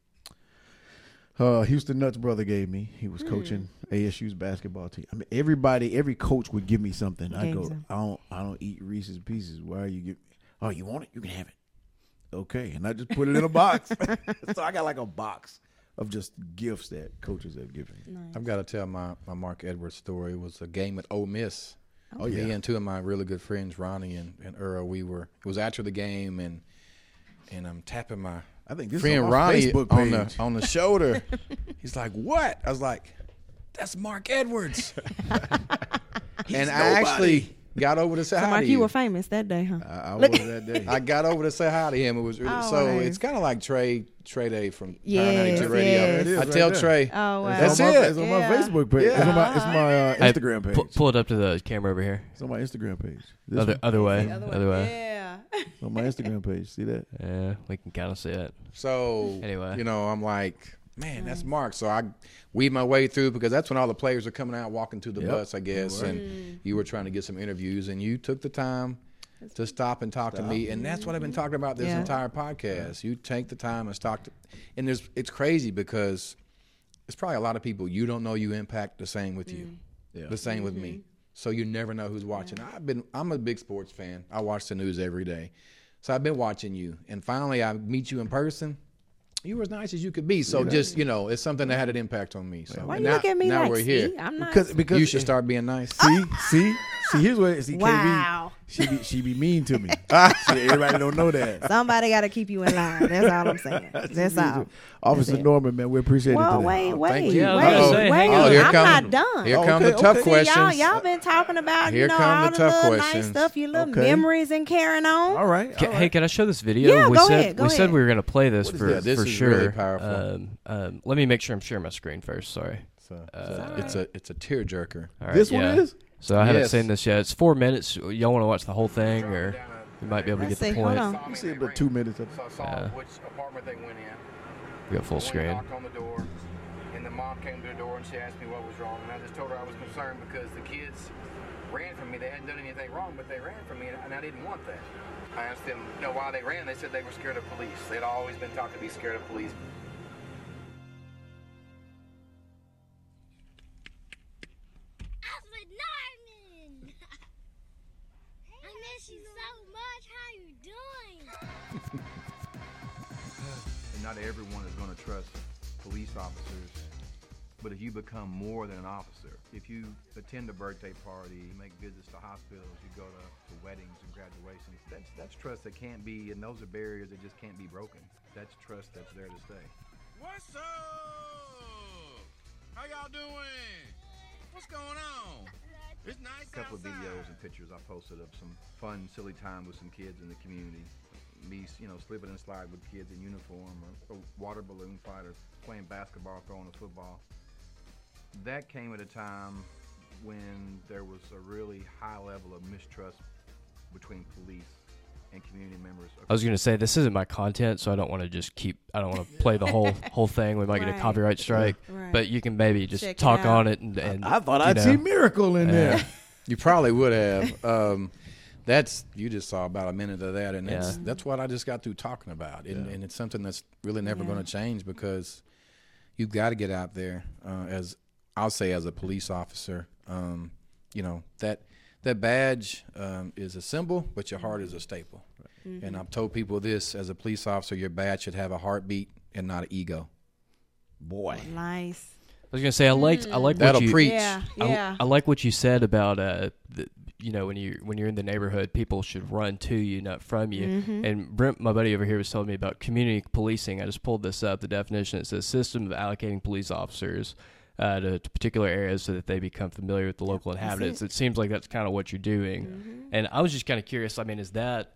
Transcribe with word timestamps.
uh, 1.40 1.62
Houston 1.64 2.00
Nutt's 2.00 2.18
brother 2.18 2.44
gave 2.44 2.70
me. 2.70 2.90
He 2.98 3.08
was 3.08 3.24
coaching 3.24 3.70
ASU's 3.92 4.34
basketball 4.34 4.90
team. 4.90 5.06
I 5.12 5.16
mean, 5.16 5.28
everybody, 5.32 5.96
every 5.96 6.16
coach 6.16 6.52
would 6.52 6.66
give 6.66 6.82
me 6.82 6.92
something. 6.92 7.34
I 7.34 7.52
go, 7.52 7.62
you 7.62 7.68
some. 7.68 7.86
I 7.90 7.96
don't, 7.96 8.20
I 8.32 8.44
don't 8.44 8.58
eat 8.62 8.80
Reese's 8.82 9.20
Pieces. 9.20 9.62
Why 9.62 9.80
are 9.80 9.88
you 9.88 10.02
give? 10.02 10.18
Oh, 10.62 10.70
you 10.70 10.86
want 10.86 11.04
it? 11.04 11.10
You 11.14 11.22
can 11.22 11.32
have 11.32 11.48
it. 11.48 12.36
Okay, 12.36 12.72
and 12.72 12.88
I 12.88 12.94
just 12.94 13.10
put 13.10 13.28
it 13.28 13.36
in 13.36 13.44
a 13.44 13.50
box. 13.50 13.92
so 14.56 14.64
I 14.64 14.72
got 14.72 14.84
like 14.84 14.98
a 14.98 15.06
box 15.06 15.60
of 15.98 16.10
just 16.10 16.34
gifts 16.56 16.90
that 16.90 17.20
coaches 17.22 17.56
have 17.56 17.74
given 17.74 17.96
me. 18.06 18.18
I've 18.36 18.44
got 18.44 18.58
to 18.58 18.64
tell 18.64 18.86
my, 18.86 19.16
my 19.26 19.34
Mark 19.34 19.64
Edwards 19.64 19.96
story. 19.96 20.34
It 20.34 20.40
was 20.40 20.62
a 20.62 20.68
game 20.68 21.00
at 21.00 21.06
Ole 21.10 21.26
Miss. 21.26 21.76
Oh, 22.16 22.24
oh 22.24 22.26
yeah. 22.28 22.46
Me 22.46 22.52
and 22.52 22.64
two 22.64 22.76
of 22.76 22.82
my 22.82 23.00
really 23.00 23.26
good 23.26 23.42
friends, 23.42 23.80
Ronnie 23.80 24.16
and, 24.16 24.36
and 24.44 24.56
Earl, 24.58 24.88
we 24.88 25.04
were. 25.04 25.24
It 25.40 25.46
was 25.46 25.58
after 25.58 25.84
the 25.84 25.92
game, 25.92 26.40
and 26.40 26.62
and 27.52 27.68
I'm 27.68 27.82
tapping 27.82 28.20
my 28.20 28.42
I 28.70 28.76
think 28.76 28.92
this 28.92 29.02
friend 29.02 29.18
is 29.18 29.24
on 29.24 29.30
my 29.30 29.36
Ronnie 29.36 29.62
Facebook 29.62 29.92
on 29.92 30.12
the 30.12 30.26
page. 30.26 30.40
on 30.40 30.54
the 30.54 30.66
shoulder. 30.66 31.24
He's 31.82 31.96
like, 31.96 32.12
"What?" 32.12 32.60
I 32.64 32.70
was 32.70 32.82
like, 32.82 33.14
"That's 33.74 33.96
Mark 33.96 34.30
Edwards." 34.30 34.94
and 35.30 36.70
I 36.70 37.02
actually 37.02 37.56
got 37.80 37.98
over 37.98 38.16
to 38.16 38.24
say 38.26 38.38
So 38.38 38.42
hi 38.42 38.50
Mark, 38.50 38.62
to 38.62 38.66
you 38.68 38.74
you. 38.74 38.80
were 38.80 38.88
famous 38.90 39.28
that 39.28 39.48
day, 39.48 39.64
huh? 39.66 39.80
I, 39.88 39.94
I 40.12 40.16
was 40.18 40.30
that 40.32 40.66
day. 40.66 40.86
I 40.88 41.00
got 41.00 41.26
over 41.26 41.44
to 41.44 41.52
say 41.52 41.70
hi 41.70 41.92
to 41.92 41.98
him. 41.98 42.18
It 42.18 42.22
was 42.22 42.40
really, 42.40 42.54
Oh, 42.56 42.70
so. 42.70 42.98
nice. 42.98 43.08
It's 43.08 43.18
kind 43.18 43.36
of 43.36 43.42
like 43.42 43.62
Trey 43.62 44.06
Trey 44.26 44.50
Day 44.50 44.70
from 44.70 44.94
Power 44.94 45.02
Yes, 45.04 45.60
92 45.60 45.68
Radio. 45.74 45.92
yes. 45.92 46.22
It 46.22 46.28
is 46.28 46.38
I 46.38 46.42
right 46.44 46.52
tell 46.52 46.70
there. 46.72 46.80
Trey, 46.80 47.10
Oh 47.14 47.42
wow. 47.44 47.48
That's 47.60 47.80
my, 47.80 47.90
it. 47.90 48.04
It's 48.10 48.18
on 48.20 48.30
my 48.30 48.38
Yeah. 48.40 48.52
Facebook 48.62 48.92
page. 48.92 49.04
It's 49.04 49.20
on 49.22 49.36
my, 49.36 49.56
it's 49.56 49.66
my 49.66 50.00
uh, 50.00 50.16
Instagram 50.18 50.64
page. 50.64 50.76
Pull, 50.76 50.86
pull 50.96 51.10
it 51.10 51.16
up 51.16 51.28
to 51.30 51.36
the 51.36 51.62
camera 51.66 51.92
over 51.92 52.02
here. 52.02 52.22
It's 52.34 52.42
on 52.42 52.50
my 52.50 52.60
Instagram 52.60 53.02
page. 53.02 53.22
This 53.48 53.60
Other 53.60 53.72
one. 53.74 53.80
other 53.84 54.04
way. 54.04 54.32
Other, 54.32 54.70
way. 54.70 54.92
Yeah. 54.92 55.38
On 55.82 55.94
my 55.94 56.02
Instagram 56.02 56.44
page. 56.46 56.70
See 56.70 56.84
that? 56.84 57.08
Yeah, 57.20 57.56
we 57.68 57.78
can 57.78 57.92
kind 57.92 58.12
of 58.12 58.20
see 58.20 58.30
it. 58.30 58.54
So 58.74 59.40
Anyway. 59.42 59.78
you 59.78 59.84
know, 59.84 60.08
I'm 60.10 60.22
like, 60.22 60.78
man, 61.00 61.26
that's 61.26 61.44
mm. 61.44 61.48
Mark. 61.48 61.74
So 61.74 61.88
I 61.88 62.04
weave 62.54 62.72
my 62.72 62.84
way 62.84 63.08
through 63.08 63.32
because 63.32 63.52
that's 63.52 63.70
when 63.70 63.78
all 63.78 63.88
the 63.88 63.94
players 63.94 64.28
are 64.28 64.32
coming 64.32 64.56
out, 64.56 64.72
walking 64.72 65.00
to 65.02 65.12
the 65.12 65.22
Yep. 65.22 65.30
bus, 65.30 65.56
I 65.56 65.60
guess. 65.60 66.02
And 66.02 66.60
you 66.64 66.76
were 66.76 66.84
trying 66.84 67.06
to 67.06 67.12
get 67.12 67.24
some 67.24 67.38
interviews, 67.38 67.88
and 67.88 68.02
you 68.02 68.18
took 68.18 68.42
the 68.42 68.50
time 68.50 68.98
to 69.56 69.66
stop 69.66 70.02
and 70.02 70.12
talk 70.12 70.36
to 70.36 70.44
me, 70.44 70.70
and 70.70 70.86
that's 70.86 71.06
what 71.06 71.16
I've 71.16 71.22
been 71.22 71.32
mm-hmm. 71.32 71.40
talking 71.40 71.56
about 71.56 71.78
this 71.78 71.88
Yeah. 71.88 72.00
entire 72.00 72.30
podcast. 72.30 73.04
You 73.04 73.16
take 73.16 73.48
the 73.48 73.56
time 73.56 73.88
and 73.88 74.00
talk 74.00 74.24
to, 74.24 74.32
and 74.76 74.88
there's 74.88 75.08
it's 75.16 75.30
crazy 75.30 75.72
because 75.72 76.36
it's 77.08 77.16
probably 77.16 77.38
a 77.38 77.40
lot 77.40 77.56
of 77.56 77.64
people 77.64 77.88
you 77.88 78.06
don't 78.06 78.22
know 78.24 78.34
you 78.34 78.54
impact 78.54 78.98
the 78.98 79.08
same 79.08 79.36
with 79.36 79.52
you, 79.52 79.66
mm. 79.66 79.78
Yeah. 80.14 80.28
the 80.28 80.38
same 80.38 80.64
with 80.64 80.76
me. 80.76 80.90
Mm-hmm. 80.90 81.02
So 81.34 81.52
you 81.52 81.64
never 81.64 81.94
know 81.94 82.10
who's 82.10 82.26
watching. 82.26 82.60
I've 82.60 82.86
been 82.86 83.04
I'm 83.14 83.32
a 83.32 83.38
big 83.38 83.60
sports 83.60 83.92
fan. 83.94 84.26
I 84.30 84.42
watch 84.42 84.68
the 84.68 84.76
news 84.76 85.00
every 85.00 85.24
day, 85.24 85.52
so 86.02 86.14
I've 86.14 86.24
been 86.24 86.38
watching 86.38 86.76
you, 86.76 86.98
and 87.08 87.24
finally 87.24 87.64
I 87.64 87.72
meet 87.74 88.12
you 88.12 88.20
in 88.20 88.28
person. 88.28 88.78
You 89.44 89.56
were 89.56 89.64
as 89.64 89.70
nice 89.70 89.94
as 89.94 90.04
you 90.04 90.12
could 90.12 90.28
be. 90.28 90.44
So 90.44 90.66
just 90.66 90.98
you 90.98 91.06
know, 91.06 91.30
it's 91.30 91.42
something 91.42 91.68
that 91.70 91.78
had 91.78 91.90
an 91.90 91.96
impact 91.96 92.36
on 92.36 92.50
me. 92.50 92.66
So 92.66 92.82
Why 92.82 92.98
and 92.98 93.06
you 93.06 93.10
now, 93.10 93.16
look 93.16 93.26
at 93.26 93.38
me 93.38 93.48
now 93.48 93.62
like, 93.62 93.72
we're 93.72 93.80
here. 93.80 94.10
see, 94.10 94.18
I'm 94.18 94.38
not. 94.38 94.50
Because 94.50 94.74
because 94.74 95.00
You 95.00 95.06
should 95.06 95.22
start 95.22 95.48
being 95.48 95.66
nice. 95.66 95.96
See, 95.96 96.24
see, 96.50 96.76
see. 97.12 97.22
Here's 97.22 97.40
what 97.40 97.64
see. 97.64 97.78
Wow. 97.78 98.49
KB, 98.70 98.72
she 98.72 98.88
be 98.88 99.04
she 99.04 99.22
be 99.22 99.34
mean 99.34 99.66
to 99.66 99.80
me. 99.80 99.90
See, 100.48 100.62
everybody 100.62 100.98
don't 101.00 101.16
know 101.16 101.32
that. 101.32 101.68
Somebody 101.68 102.10
got 102.10 102.22
to 102.22 102.30
keep 102.30 102.50
you 102.50 102.64
in 102.64 102.76
line. 102.76 103.08
That's 103.08 103.26
all 103.32 103.48
I'm 103.50 103.58
saying. 103.58 103.90
That's 104.12 104.38
all. 104.38 104.68
Officer 105.02 105.32
That's. 105.34 105.44
Norman, 105.44 105.76
man, 105.76 105.90
we 105.90 106.00
appreciate 106.00 106.36
Well, 106.36 106.54
it. 106.54 106.58
today. 106.58 106.66
wait, 106.68 106.94
wait, 106.94 107.10
thank 107.10 107.26
wait, 107.28 107.34
you. 107.36 107.42
Yeah, 107.42 107.56
wait, 107.56 107.64
gonna 107.64 107.88
say, 107.96 108.10
hang 108.10 108.32
wait. 108.32 108.38
on. 108.38 108.48
Oh, 108.48 108.52
here 108.52 108.62
I'm 108.64 108.72
come- 108.72 108.86
not 108.86 109.10
done. 109.10 109.46
Here 109.46 109.58
Oh, 109.58 109.66
come 109.66 109.84
okay, 109.84 109.92
the 109.92 109.98
tough 109.98 110.18
okay. 110.18 110.24
See, 110.24 110.30
questions. 110.30 110.78
y'all, 110.80 110.92
y'all 110.94 111.02
been 111.02 111.20
talking 111.20 111.58
about 111.58 111.94
Here 111.94 112.02
you 112.04 112.08
know 112.10 112.18
come 112.18 112.38
all 112.38 112.46
the 112.46 112.52
the, 112.52 112.58
tough 112.58 112.84
little 112.84 112.98
questions. 113.00 113.26
nice 113.26 113.32
stuff, 113.32 113.58
your 113.58 113.70
little 113.70 113.90
Okay. 113.90 114.02
memories 114.02 114.52
and 114.52 114.68
carrying 114.68 115.06
on. 115.06 115.38
All 115.38 115.48
right. 115.48 115.76
Ca- 115.78 115.86
all 115.88 115.92
Hey, 115.94 116.00
right. 116.02 116.12
can 116.12 116.24
I 116.24 116.28
show 116.28 116.46
this 116.46 116.62
video? 116.62 116.94
Yeah, 116.96 117.08
we 117.08 117.18
go 117.18 117.28
said 117.28 117.40
ahead, 117.40 117.56
go 117.56 117.64
we 117.64 117.70
said 117.70 117.92
we 117.92 118.00
were 118.00 118.08
gonna 118.08 118.22
play 118.24 118.50
this 118.50 118.68
What 118.68 118.76
is 118.76 118.80
for 118.82 118.88
that? 118.94 119.04
This 119.04 119.20
for 119.20 119.26
is 119.26 119.32
sure. 119.32 119.50
really 119.50 119.70
powerful. 119.70 120.08
Um, 120.08 120.50
um, 120.66 121.02
let 121.06 121.18
me 121.18 121.26
make 121.26 121.42
sure 121.42 121.54
I'm 121.54 121.60
sharing 121.60 121.84
my 121.84 121.90
screen 121.90 122.22
first. 122.22 122.54
Sorry. 122.54 122.80
So 123.08 123.26
it's 123.78 123.96
a 123.96 124.08
it's 124.14 124.30
a 124.30 124.34
tearjerker. 124.36 125.08
All 125.22 125.28
right, 125.28 125.34
this 125.34 125.50
yeah. 125.50 125.70
one 125.70 125.80
is. 125.80 125.96
So 126.20 126.38
I 126.38 126.46
haven't 126.46 126.62
Yes. 126.64 126.72
seen 126.72 126.88
this 126.88 127.06
yet. 127.06 127.20
It's 127.20 127.34
four 127.34 127.56
minutes. 127.56 127.96
Y'all 127.96 128.34
want 128.34 128.44
to 128.44 128.48
watch 128.48 128.66
the 128.66 128.74
whole 128.74 128.88
thing, 128.90 129.24
or 129.24 129.56
we 130.02 130.08
might 130.08 130.26
be 130.26 130.32
able 130.32 130.42
to 130.44 130.50
Let's 130.50 130.60
get 130.60 130.68
the 130.70 130.74
see. 130.76 130.82
Hold 130.82 130.98
point. 130.98 131.00
on. 131.00 131.30
You 131.30 131.36
see 131.36 131.50
about 131.52 131.76
two 131.76 131.90
minutes 131.90 132.20
of 132.20 132.28
it. 132.28 132.36
So 132.36 132.44
I 132.44 132.50
saw 132.50 132.64
Yeah. 132.64 132.88
which 132.90 133.08
apartment 133.26 133.66
they 133.66 133.76
went 133.76 133.98
in. 133.98 134.18
We 134.90 134.98
got 134.98 135.06
full 135.06 135.16
Went 135.18 135.24
and 135.24 135.30
screen. 135.30 135.48
knocked 135.48 135.72
on 135.72 135.84
the 135.84 135.90
door, 135.90 136.26
and 136.96 137.06
the 137.06 137.10
mom 137.10 137.40
came 137.42 137.62
to 137.62 137.68
the 137.70 137.74
door 137.76 137.98
and 137.98 138.06
she 138.06 138.18
asked 138.18 138.40
me 138.42 138.48
what 138.48 138.64
was 138.66 138.78
wrong, 138.80 139.00
and 139.04 139.12
I 139.12 139.20
just 139.20 139.36
told 139.36 139.50
her 139.52 139.58
I 139.58 139.64
was 139.64 139.76
concerned 139.78 140.20
because 140.28 140.50
the 140.52 140.62
kids 140.62 141.10
ran 141.72 141.96
from 141.96 142.12
me. 142.12 142.18
They 142.18 142.30
hadn't 142.30 142.48
done 142.48 142.60
anything 142.60 142.92
wrong, 142.92 143.14
but 143.16 143.30
they 143.30 143.40
ran 143.40 143.64
from 143.68 143.80
me, 143.80 143.88
and- 143.88 143.98
and 144.04 144.14
I 144.14 144.20
didn't 144.20 144.44
want 144.44 144.66
that. 144.68 144.80
I 145.38 145.44
asked 145.44 145.66
them, 145.66 145.80
you 145.98 146.02
know, 146.02 146.12
why 146.12 146.32
they 146.32 146.44
ran. 146.44 146.66
They 146.66 146.74
said 146.74 146.92
they 146.92 147.04
were 147.04 147.12
scared 147.12 147.38
of 147.38 147.48
police. 147.52 147.70
They'd 147.90 148.04
always 148.04 148.36
been 148.38 148.52
taught 148.52 148.74
to 148.74 148.80
be 148.80 148.90
scared 148.90 149.16
of 149.16 149.26
police. 149.30 149.54
Alfred 155.24 155.68
Norman! 155.70 156.09
I 159.00 159.02
miss 159.02 159.10
you 159.12 159.24
so 159.24 159.72
much. 159.72 160.04
How 160.12 160.30
you 160.36 160.52
doing? 160.60 161.24
and 163.96 164.04
not 164.04 164.18
everyone 164.18 164.66
is 164.66 164.74
going 164.74 164.94
to 164.94 165.02
trust 165.04 165.30
police 165.84 166.12
officers. 166.18 166.70
But 167.64 167.72
if 167.72 167.80
you 167.82 167.92
become 167.92 168.30
more 168.30 168.68
than 168.68 168.78
an 168.78 168.86
officer, 168.86 169.40
if 169.54 169.70
you 169.70 169.86
attend 170.18 170.50
a 170.50 170.54
birthday 170.54 170.92
party, 171.06 171.36
you 171.36 171.56
make 171.58 171.72
visits 171.80 172.08
to 172.10 172.18
hospitals, 172.18 172.68
you 172.84 172.90
go 172.96 173.08
to, 173.08 173.24
to 173.24 173.54
weddings 173.64 173.96
and 174.04 174.12
graduations, 174.12 174.80
that's 174.92 175.08
that's 175.18 175.36
trust 175.36 175.64
that 175.64 175.76
can't 175.76 176.04
be, 176.04 176.32
and 176.32 176.44
those 176.44 176.62
are 176.62 176.68
barriers 176.68 177.10
that 177.10 177.22
just 177.24 177.40
can't 177.40 177.58
be 177.58 177.68
broken. 177.68 178.02
That's 178.36 178.54
trust 178.66 178.94
that's 178.94 179.12
there 179.16 179.28
to 179.28 179.40
stay. 179.46 179.64
What's 180.20 180.56
up? 180.56 182.20
How 182.76 182.84
y'all 182.84 183.08
doing? 183.12 183.96
What's 184.52 184.68
going 184.68 184.84
on? 184.84 185.69
It's 186.10 186.20
nice 186.22 186.50
A 186.52 186.56
couple 186.56 186.76
of 186.76 186.82
videos 186.82 187.28
and 187.28 187.40
pictures 187.40 187.68
I 187.72 187.78
posted 187.88 188.20
of 188.20 188.30
some 188.40 188.50
fun, 188.82 189.08
silly 189.14 189.34
time 189.34 189.68
with 189.68 189.76
some 189.76 189.92
kids 189.96 190.20
in 190.24 190.28
the 190.28 190.34
community. 190.42 190.82
Me, 191.48 191.68
you 191.80 191.88
know, 191.88 191.98
slipping 192.08 192.32
and 192.32 192.40
slide 192.40 192.72
with 192.72 192.82
kids 192.92 193.12
in 193.12 193.22
uniform, 193.22 193.78
or, 194.10 194.16
or 194.16 194.18
water 194.40 194.64
balloon 194.64 194.98
fight, 195.06 195.24
or 195.24 195.36
playing 195.64 195.84
basketball, 195.84 196.42
throwing 196.48 196.66
a 196.66 196.78
football. 196.80 197.20
That 198.44 198.68
came 198.70 198.92
at 198.92 199.00
a 199.00 199.06
time 199.06 199.64
when 200.24 200.80
there 200.88 201.04
was 201.04 201.22
a 201.32 201.40
really 201.40 201.84
high 202.00 202.18
level 202.18 202.56
of 202.56 202.68
mistrust 202.72 203.20
between 203.94 204.26
police 204.34 204.79
and 205.34 205.44
community 205.44 205.78
members. 205.82 206.10
I 206.30 206.34
was 206.34 206.44
gonna 206.44 206.58
say 206.58 206.76
this 206.76 206.98
isn't 206.98 207.14
my 207.14 207.26
content, 207.26 207.80
so 207.80 207.92
I 207.92 207.96
don't 207.96 208.10
want 208.10 208.24
to 208.24 208.30
just 208.30 208.56
keep. 208.56 208.78
I 208.94 209.02
don't 209.02 209.12
want 209.12 209.30
to 209.30 209.38
play 209.40 209.58
the 209.58 209.66
whole 209.66 209.92
whole 210.12 210.28
thing. 210.28 210.58
We 210.58 210.66
might 210.66 210.80
get 210.80 210.90
a 210.90 211.00
copyright 211.00 211.40
strike, 211.40 211.76
Right. 211.88 212.12
but 212.14 212.28
you 212.28 212.42
can 212.42 212.58
maybe 212.58 212.86
just 212.88 213.04
Check 213.04 213.18
talk 213.18 213.42
out. 213.42 213.48
on 213.48 213.68
it 213.68 213.80
and. 213.80 213.98
and 213.98 214.26
I 214.26 214.40
thought 214.40 214.62
I'd 214.62 214.76
know. 214.78 214.84
see 214.84 214.98
Miracle 214.98 215.56
in 215.56 215.68
Yeah. 215.70 215.74
there. 215.74 216.06
You 216.48 216.58
probably 216.58 216.92
would 216.92 217.14
have. 217.14 217.64
Um, 217.64 218.12
that's 218.66 219.06
you 219.14 219.30
just 219.30 219.50
saw 219.50 219.66
about 219.66 219.88
a 219.88 219.94
minute 219.94 220.24
of 220.24 220.34
that, 220.34 220.56
and 220.56 220.68
that's 220.68 220.94
Yeah. 220.98 221.04
that's 221.04 221.24
what 221.24 221.40
I 221.40 221.46
just 221.46 221.68
got 221.68 221.84
through 221.84 221.94
talking 221.94 222.34
about, 222.34 222.66
and, 222.66 222.88
Yeah. 222.88 222.94
and 222.94 223.04
it's 223.04 223.14
something 223.14 223.44
that's 223.44 223.62
really 223.84 224.02
never 224.02 224.24
Yeah. 224.24 224.30
going 224.32 224.44
to 224.44 224.52
change 224.52 224.84
because 224.84 225.44
you've 226.18 226.32
got 226.32 226.50
to 226.50 226.56
get 226.56 226.72
out 226.72 226.96
there 226.96 227.24
uh, 227.46 227.66
as 227.70 227.96
I'll 228.36 228.50
say 228.50 228.72
as 228.72 228.86
a 228.86 228.92
police 228.92 229.30
officer. 229.30 229.88
Um, 230.08 230.52
you 230.96 231.04
know 231.04 231.22
that 231.38 231.62
that 232.04 232.22
badge 232.22 232.86
um, 232.96 233.34
is 233.36 233.56
a 233.56 233.62
symbol, 233.62 234.08
but 234.16 234.32
your 234.32 234.40
heart 234.40 234.62
is 234.62 234.74
a 234.74 234.80
staple. 234.80 235.26
And 235.66 235.96
I've 235.96 236.10
told 236.10 236.34
people 236.34 236.60
this: 236.60 236.96
as 236.96 237.10
a 237.10 237.16
police 237.16 237.46
officer, 237.46 237.76
your 237.76 237.90
badge 237.90 238.24
should 238.24 238.34
have 238.34 238.52
a 238.52 238.58
heartbeat 238.58 239.10
and 239.36 239.48
not 239.48 239.64
an 239.64 239.70
ego. 239.70 240.10
Boy. 241.00 241.40
Nice. 241.54 242.16
I 242.46 242.48
was 242.52 242.62
gonna 242.62 242.72
say 242.72 242.88
I 242.88 242.94
like 242.94 243.28
I 243.28 243.38
like 243.38 243.58
That'll 243.58 243.82
what 243.82 243.86
you. 243.86 243.92
preach. 243.92 244.12
Yeah, 244.12 244.42
I, 244.60 244.66
yeah. 244.66 244.96
I 245.00 245.04
like 245.04 245.28
what 245.28 245.44
you 245.44 245.52
said 245.52 245.84
about 245.84 246.18
uh, 246.18 246.50
the, 246.70 246.88
you 247.20 247.32
know, 247.32 247.46
when 247.46 247.58
you 247.58 247.80
when 247.84 248.00
you're 248.00 248.08
in 248.08 248.16
the 248.16 248.24
neighborhood, 248.24 248.74
people 248.74 249.04
should 249.04 249.32
run 249.32 249.58
to 249.58 249.76
you, 249.76 250.02
not 250.02 250.24
from 250.24 250.52
you. 250.52 250.66
Mm-hmm. 250.68 251.06
And 251.06 251.30
Brent, 251.30 251.60
my 251.60 251.74
buddy 251.74 251.94
over 251.94 252.06
here, 252.06 252.18
was 252.18 252.32
telling 252.32 252.48
me 252.48 252.56
about 252.56 252.80
community 252.80 253.24
policing. 253.32 253.82
I 253.82 253.86
just 253.86 254.02
pulled 254.02 254.24
this 254.24 254.42
up. 254.42 254.62
The 254.62 254.68
definition 254.68 255.20
it 255.20 255.28
says 255.28 255.46
system 255.46 255.92
of 255.92 255.98
allocating 255.98 256.42
police 256.42 256.72
officers. 256.72 257.36
Uh, 257.80 258.00
to, 258.02 258.20
to 258.20 258.30
particular 258.32 258.68
areas 258.68 259.02
so 259.04 259.14
that 259.14 259.26
they 259.26 259.40
become 259.40 259.70
familiar 259.70 260.06
with 260.06 260.18
the 260.18 260.26
local 260.26 260.52
inhabitants. 260.52 261.02
It. 261.02 261.14
seems 261.14 261.38
like 261.38 261.50
that's 261.50 261.66
kind 261.68 261.88
of 261.88 261.94
what 261.94 262.12
you're 262.12 262.20
doing, 262.20 262.66
Mm-hmm. 262.66 263.02
and 263.14 263.30
I 263.32 263.42
was 263.42 263.54
just 263.54 263.66
kind 263.66 263.80
of 263.80 263.86
curious. 263.86 264.20
I 264.20 264.26
mean, 264.26 264.38
is 264.38 264.52
that, 264.52 264.96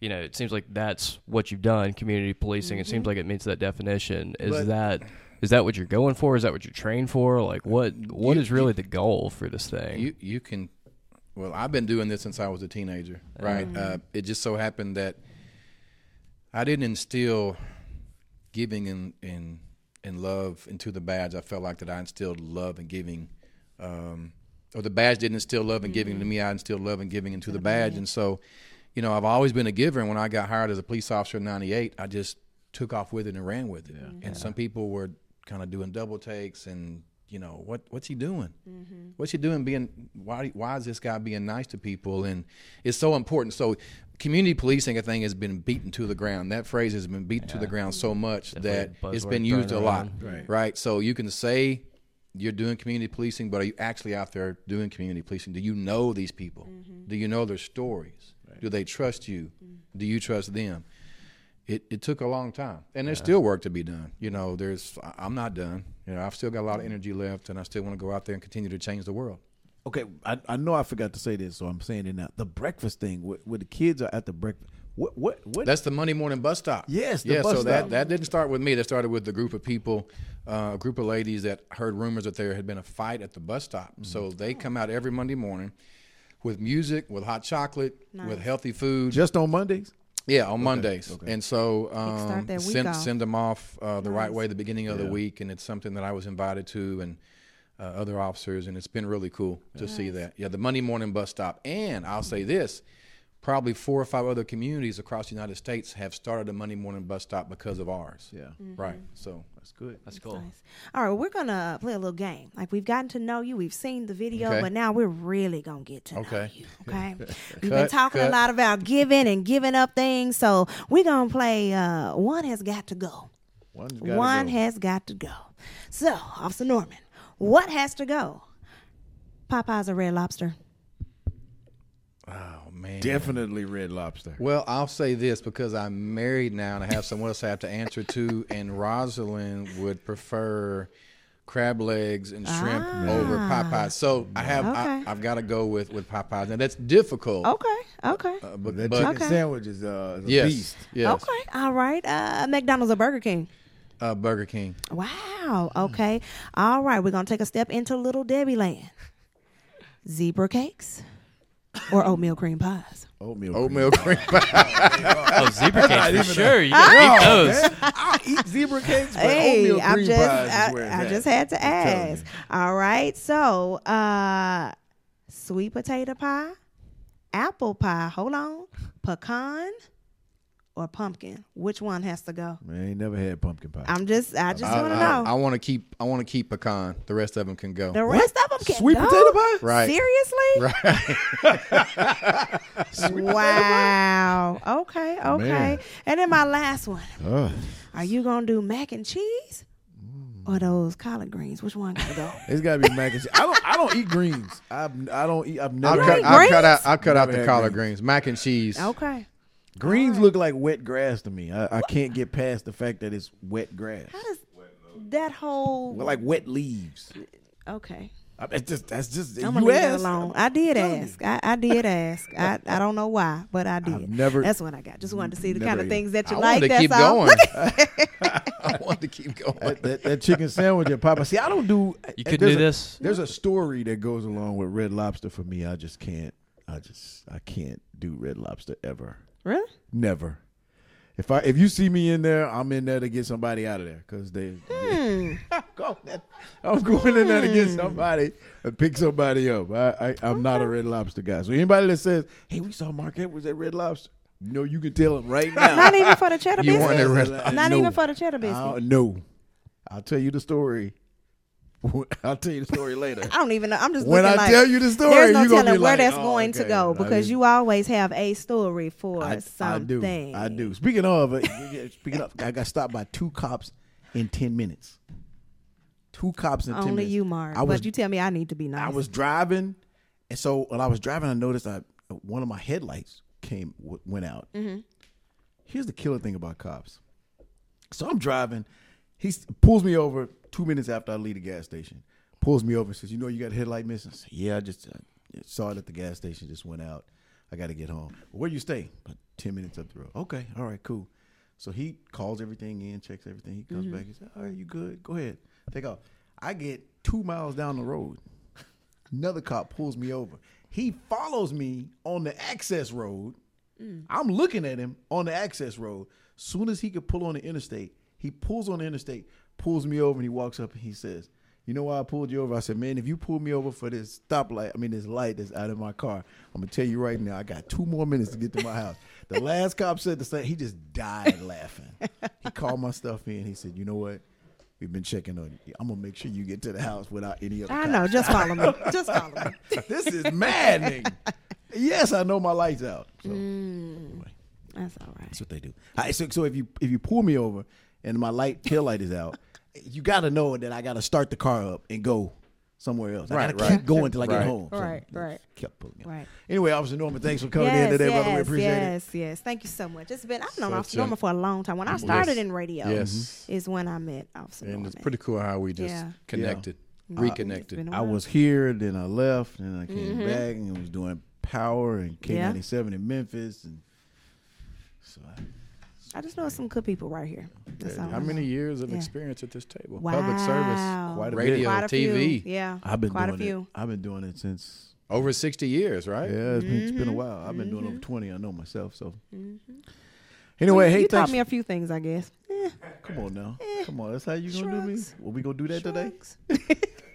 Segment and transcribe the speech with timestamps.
[0.00, 2.78] you know, it seems like that's what you've done, community policing.
[2.78, 2.90] It Mm-hmm.
[2.90, 4.34] seems like it meets that definition.
[4.40, 5.02] Is But- that
[5.42, 6.34] is that what you're going for?
[6.36, 7.40] Is that what you're trained for?
[7.40, 10.00] Like, what what You- is really the goal for this thing?
[10.00, 10.70] You you can.
[11.36, 13.68] Well, I've been doing this since I was a teenager, right?
[13.76, 15.16] Uh, it just so happened that
[16.52, 17.56] I didn't instill
[18.52, 19.58] giving and and
[20.04, 21.34] and love into the badge.
[21.34, 23.28] I felt like that I instilled love and giving,
[23.80, 24.32] um,
[24.74, 26.40] or the badge didn't instill love and giving to me.
[26.40, 28.40] I instilled love and giving into the badge, and so,
[28.94, 30.00] you know, I've always been a giver.
[30.00, 32.36] And when I got hired as a police officer in '98, I just
[32.72, 33.96] took off with it and ran with it.
[34.22, 35.10] And some people were
[35.46, 38.52] kind of doing double takes and you know what what's he doing
[39.16, 42.44] what's he doing being why why is this guy being nice to people and
[42.84, 43.74] it's so important so
[44.18, 46.52] community policing i think has been beaten to the ground.
[46.52, 49.72] That phrase has been beaten to the ground so much Definitely that it's been used
[49.72, 50.48] a lot around.
[50.48, 50.78] right.
[50.78, 51.82] so you can say
[52.36, 55.52] you're doing community policing but are you actually out there doing community policing?
[55.52, 56.68] Do you know these people?
[56.70, 57.06] Mm-hmm.
[57.08, 58.34] Do you know their stories?
[58.60, 59.50] Do they trust you?
[59.62, 59.98] Mm-hmm.
[59.98, 60.84] Do you trust them?
[61.66, 64.12] It, it took a long time and there's still work to be done.
[64.20, 65.84] You know there's i'm not done.
[66.06, 67.96] You know i've still got a lot of energy left and i still want to
[68.04, 69.38] go out there and continue to change the world
[69.86, 72.28] Okay, I, I know I forgot to say this, so I'm saying it now.
[72.36, 74.70] The breakfast thing, where, where the kids are at the breakfast.
[74.96, 75.18] What?
[75.18, 75.40] What?
[75.44, 75.66] What?
[75.66, 77.90] that's the monday morning bus stop Yes, the yeah bus so that stop.
[77.90, 80.08] that didn't start with me that started with the group of people
[80.46, 83.32] uh, a group of ladies that heard rumors that there had been a fight at
[83.32, 84.04] the bus stop Mm-hmm.
[84.04, 85.72] so they come out every monday morning
[86.44, 89.90] with music with hot chocolate with healthy food just on Mondays.
[90.28, 91.32] Yeah, on Mondays, okay.
[91.32, 92.96] and so um, send off.
[92.96, 94.36] send them off uh, the right Nice.
[94.36, 97.16] way the beginning of the week, and it's something that I was invited to, and
[97.78, 100.34] uh, other officers, and it's been really cool to see that.
[100.36, 102.82] Yeah, the Monday morning bus stop, and I'll say this:
[103.40, 107.02] probably four or five other communities across the United States have started a Monday morning
[107.02, 108.30] bus stop because of ours.
[108.32, 108.98] Yeah, Right.
[109.14, 109.98] So that's good.
[110.04, 110.40] That's cool.
[110.40, 110.62] Nice.
[110.94, 112.50] All right, we're gonna play a little game.
[112.56, 114.60] Like we've gotten to know you, we've seen the video, Okay.
[114.60, 116.50] but now we're really gonna get to know Okay.
[116.54, 116.66] you.
[116.88, 121.04] Okay, we've been Cut, talking a lot about giving and giving up things, so we're
[121.04, 121.72] gonna play.
[121.74, 123.30] Uh, one has got to go.
[123.74, 124.52] One's One go.
[124.52, 125.32] has got to go.
[125.90, 126.98] So, Officer Norman,
[127.38, 128.42] what has to go?
[129.50, 130.54] Popeyes or Red Lobster?
[132.26, 133.00] oh man.
[133.00, 134.34] definitely Red Lobster.
[134.38, 137.58] Well, I'll say this because I'm married now and I have someone else I have
[137.60, 140.88] to answer to, and Rosalind would prefer
[141.46, 143.92] crab legs and shrimp over Popeyes.
[143.92, 144.78] So I have Okay.
[144.78, 147.46] I, I've got to go with with Popeyes, and that's difficult.
[147.46, 149.28] Okay, okay, Uh, but, That but chicken Okay.
[149.28, 150.76] sandwich is, uh, is a yes, beast.
[150.94, 151.58] yes, okay.
[151.58, 152.04] All right.
[152.04, 153.48] Uh, McDonald's or Burger King?
[154.04, 154.76] Uh, Burger King.
[154.90, 155.72] Wow.
[155.74, 156.20] Okay.
[156.54, 157.00] All right.
[157.00, 158.90] We're gonna take a step into Little Debbie Land.
[160.08, 161.02] Zebra cakes
[161.90, 163.06] or oatmeal cream pies.
[163.20, 163.56] Oatmeal.
[163.56, 165.34] Oatmeal cream pie.
[165.36, 166.62] Oh, zebra cakes for sure.
[166.62, 167.70] You gotta eat those.
[167.82, 171.24] I'll eat zebra cakes, but Hey, oatmeal I'm cream just pies I, is I just
[171.24, 172.26] had to ask.
[172.50, 173.16] All right.
[173.16, 174.72] So, uh,
[175.28, 176.50] sweet potato pie,
[177.32, 178.08] apple pie.
[178.08, 178.66] Hold on,
[179.02, 179.72] pecan
[180.76, 181.44] or pumpkin.
[181.54, 182.58] Which one has to go?
[182.64, 183.84] Man, I ain't never had pumpkin pie.
[183.86, 184.34] I'm just.
[184.36, 185.22] I just I, want to know.
[185.26, 185.94] I want to keep.
[186.00, 186.96] I want to keep pecan.
[187.06, 187.92] The rest of them can go.
[187.92, 189.04] the rest of them can Sweet go?
[189.04, 189.56] potato pie?
[189.62, 189.86] Right.
[189.86, 190.60] Seriously?
[190.60, 192.60] Right.
[193.12, 194.60] Wow.
[194.66, 195.18] Okay.
[195.22, 195.44] Oh, okay.
[195.48, 195.78] Man.
[196.06, 197.02] And then my last one.
[197.26, 197.52] Ugh.
[197.94, 199.64] Are you gonna do mac and cheese
[200.46, 201.62] or those collard greens?
[201.62, 202.32] Which one gotta go?
[202.48, 203.30] It's gotta be mac and cheese.
[203.34, 203.68] I don't.
[203.68, 204.60] I don't eat greens.
[204.70, 205.60] I've, I don't eat.
[205.60, 206.04] I've I'll never.
[206.04, 206.80] cut, I'll cut out.
[206.84, 208.00] I'll cut out the collard greens.
[208.00, 208.02] greens.
[208.02, 208.80] Mac and cheese.
[208.80, 209.26] Okay.
[209.78, 211.52] Greens look like wet grass to me.
[211.52, 214.08] I, I can't get past the fact that it's wet grass.
[214.12, 214.38] How does
[215.10, 217.12] that whole Well, like wet leaves.
[217.66, 218.10] okay?
[218.38, 220.32] I- It's just that's just I'm gonna leave that alone.
[220.34, 221.22] I did ask.
[221.22, 222.28] I, I did ask.
[222.36, 224.08] I, I don't know why, but I did.
[224.10, 224.98] never- That's what I got.
[224.98, 226.62] Just wanted to see the kind of things that you I like.
[226.62, 227.26] wanted to keep all.
[227.26, 227.36] going.
[228.64, 229.58] I wanted to keep going.
[229.60, 231.24] That, that, that chicken sandwich at Papa.
[231.24, 231.94] See, I don't do.
[232.16, 232.98] You uh, could there's do a- this.
[233.00, 235.64] There's a story that goes along with Red Lobster for me.
[235.64, 236.34] I just can't.
[236.66, 239.16] I just I can't do Red Lobster ever.
[239.44, 239.70] Really?
[239.92, 240.38] Never.
[241.16, 243.78] If I if you see me in there, I'm in there to get somebody out
[243.80, 244.54] of there because they.
[244.68, 245.34] Hmm.
[245.52, 246.22] I'm going in-
[246.64, 248.32] I'm going in there to get somebody
[248.64, 249.70] and pick somebody up.
[249.70, 251.42] I, I I'm not a Red Lobster guy.
[251.42, 254.80] So anybody that says, "Hey, we saw Mark Edwards at Red Lobster," you know you
[254.80, 255.76] can tell him right now.
[255.76, 256.86] Not even for the cheddar You biscuit.
[256.88, 257.78] want it Red Not No.
[257.78, 258.56] even for the cheddar biscuit.
[258.56, 259.16] I'll, no,
[259.88, 260.94] I'll tell you the story.
[262.24, 263.22] I'll tell you the story later.
[263.24, 263.76] I don't even know.
[263.78, 265.90] I'm just when I like, tell you the story, There's no you gonna telling where
[265.92, 269.22] like, that's "Oh, going to okay." go I because you always have a story for
[269.22, 270.00] I, I something.
[270.00, 270.32] do.
[270.34, 270.72] I do.
[270.74, 271.40] Speaking of, uh,
[271.90, 273.72] speaking of, I got stopped by two cops
[274.14, 274.98] in ten minutes.
[276.12, 277.12] Two cops in ten Only minutes.
[277.12, 277.56] you, Mark.
[277.56, 278.80] I was, but you tell me I need to be nice.
[278.80, 279.74] I was driving,
[280.30, 281.80] and so when I was driving, I noticed I
[282.22, 284.48] one of my headlights came w- went out.
[284.54, 284.78] Mm-hmm.
[285.66, 286.98] Here's the killer thing about cops.
[287.92, 288.64] So I'm driving.
[289.16, 292.02] He pulls me over two minutes after I leave the gas station.
[292.40, 294.56] Pulls me over and says, "You know you got a headlight missing." I said, "Yeah,
[294.56, 294.98] I just uh,
[295.44, 296.46] saw it at the gas station.
[296.48, 297.06] Just went out.
[297.50, 298.14] I got to get home.
[298.30, 298.90] Where you stay?
[299.04, 300.10] About ten minutes up the road.
[300.14, 301.08] Okay, all right, cool."
[301.56, 303.56] So he calls everything in, checks everything.
[303.56, 304.06] He comes back.
[304.06, 305.02] He says, "All right, you good?
[305.02, 305.38] Go ahead,
[305.72, 305.98] take off."
[306.38, 308.18] I get two miles down the road.
[309.10, 310.36] Another cop pulls me over.
[310.68, 313.34] He follows me on the access road.
[314.08, 316.06] I'm looking at him on the access road.
[316.36, 319.28] Soon as he could pull on the interstate, he pulls on the interstate,
[319.58, 321.28] pulls me over, and he walks up and he says,
[321.66, 323.70] "You know why I pulled you over?" I said, "Man, if you pull me over
[323.72, 326.24] for this stoplight, I mean this light that's out of my car,
[326.54, 328.74] I'm gonna tell you right now, I got two more minutes to get to my
[328.74, 328.96] house."
[329.28, 330.44] The last cop said the same.
[330.44, 331.90] He just died laughing.
[332.42, 333.42] He called my stuff in.
[333.44, 334.20] He said, "You know what?"
[334.80, 335.72] We've been checking on you.
[335.80, 337.72] I'm gonna make sure you get to the house without any other.
[337.72, 338.06] I cops." know.
[338.06, 338.72] Just follow me.
[338.92, 339.78] Just follow me.
[339.88, 341.04] this is maddening.
[341.74, 343.08] yes, I know my lights out.
[343.22, 343.96] So Mm.
[344.10, 344.32] anyway,
[344.74, 345.26] That's all right.
[345.28, 345.72] that's what they do.
[345.96, 347.64] Right, so, so if you if you pull me over
[348.04, 349.38] and my light tail light is out,
[349.82, 352.32] you got to know that I got to start the car up and go
[352.78, 353.30] somewhere else.
[353.30, 353.72] I got to right.
[353.78, 354.46] keep going till I get Right.
[354.46, 354.68] home.
[354.70, 355.40] So Right, right.
[355.54, 356.06] Kept pulling it.
[356.06, 356.26] Right.
[356.50, 358.36] Anyway, Officer Norman, thanks for coming yes, in today, yes, brother.
[358.36, 358.80] We appreciate it.
[358.92, 359.40] yes, yes.
[359.40, 360.10] Thank you so much.
[360.10, 361.78] It's been I've known Such Officer a- Norman for a long time.
[361.78, 362.38] When I started Yes.
[362.44, 363.46] in radio, Yes.
[363.48, 364.86] is when I met Officer And Norman.
[364.92, 366.12] it's pretty cool how we just Yeah.
[366.26, 366.76] connected,
[367.08, 367.78] It's reconnected.
[367.78, 368.12] I, a I while.
[368.12, 372.58] was here, then I left, and I came back and was doing Power and Mm-hmm.
[372.58, 373.80] K97 in Memphis, and
[375.00, 375.40] so I,
[376.14, 377.48] I just know some good people right here.
[377.80, 378.46] That's all How I many know.
[378.46, 378.96] years of Yeah.
[378.96, 379.98] experience at this table?
[379.98, 380.20] Wow.
[380.20, 380.80] Public service,
[381.16, 381.64] Quite a bit.
[381.64, 382.42] Quite a TV.
[382.42, 382.52] Few.
[382.52, 382.78] Yeah.
[382.84, 383.60] I've been quite doing a few.
[383.62, 383.66] it.
[383.74, 386.30] I've been doing it since Over 60 years, right?
[386.30, 387.14] Yeah, it's been, it's been a Mm-hmm.
[387.14, 387.46] while.
[387.48, 388.32] I've been doing over 20.
[388.32, 388.94] I know myself.
[388.94, 389.12] So,
[390.60, 391.32] Anyway, hey, you taught thanks.
[391.32, 392.30] me a few things, I guess.
[392.48, 392.70] Eh,
[393.02, 393.58] Come on now.
[393.84, 394.12] Come on.
[394.12, 394.94] That's how you gonna do me?
[394.94, 395.14] shrugs.
[395.18, 396.10] Well, we gonna do that today?
[396.10, 396.36] shrugs.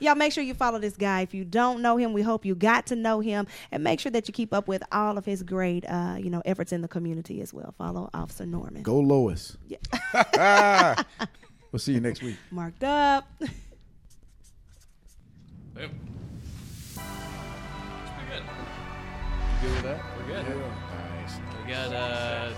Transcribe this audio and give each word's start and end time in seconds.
Y'all 0.00 0.14
make 0.14 0.32
sure 0.32 0.42
you 0.44 0.54
follow 0.54 0.78
this 0.78 0.96
guy. 0.96 1.20
If 1.22 1.34
you 1.34 1.44
don't 1.44 1.82
know 1.82 1.96
him, 1.96 2.12
we 2.12 2.22
hope 2.22 2.44
you 2.44 2.54
got 2.54 2.86
to 2.86 2.96
know 2.96 3.20
him, 3.20 3.46
and 3.70 3.84
make 3.84 4.00
sure 4.00 4.10
that 4.12 4.28
you 4.28 4.34
keep 4.34 4.52
up 4.52 4.68
with 4.68 4.82
all 4.92 5.18
of 5.18 5.24
his 5.24 5.42
great, 5.42 5.84
uh, 5.88 6.16
you 6.18 6.30
know, 6.30 6.42
efforts 6.44 6.72
in 6.72 6.82
the 6.82 6.88
community 6.88 7.40
as 7.40 7.52
well. 7.52 7.74
Follow 7.76 8.10
Officer 8.14 8.46
Norman. 8.46 8.82
Go 8.82 8.98
Lois. 8.98 9.56
Yeah. 9.66 9.78
we'll 11.72 11.78
see 11.78 11.92
you 11.92 12.00
next 12.00 12.22
week. 12.22 12.36
Marked 12.50 12.84
up. 12.84 13.28
Boom. 15.74 15.90
It's 16.94 16.98
pretty 18.10 18.30
good. 18.30 18.42
Good 19.62 19.70
with 19.72 19.82
that? 19.82 20.04
We're 20.18 20.26
good. 20.26 20.44
Yeah. 20.46 21.20
Nice. 21.20 21.40
We 21.64 21.72
got 21.72 21.92
uh, 21.94 22.52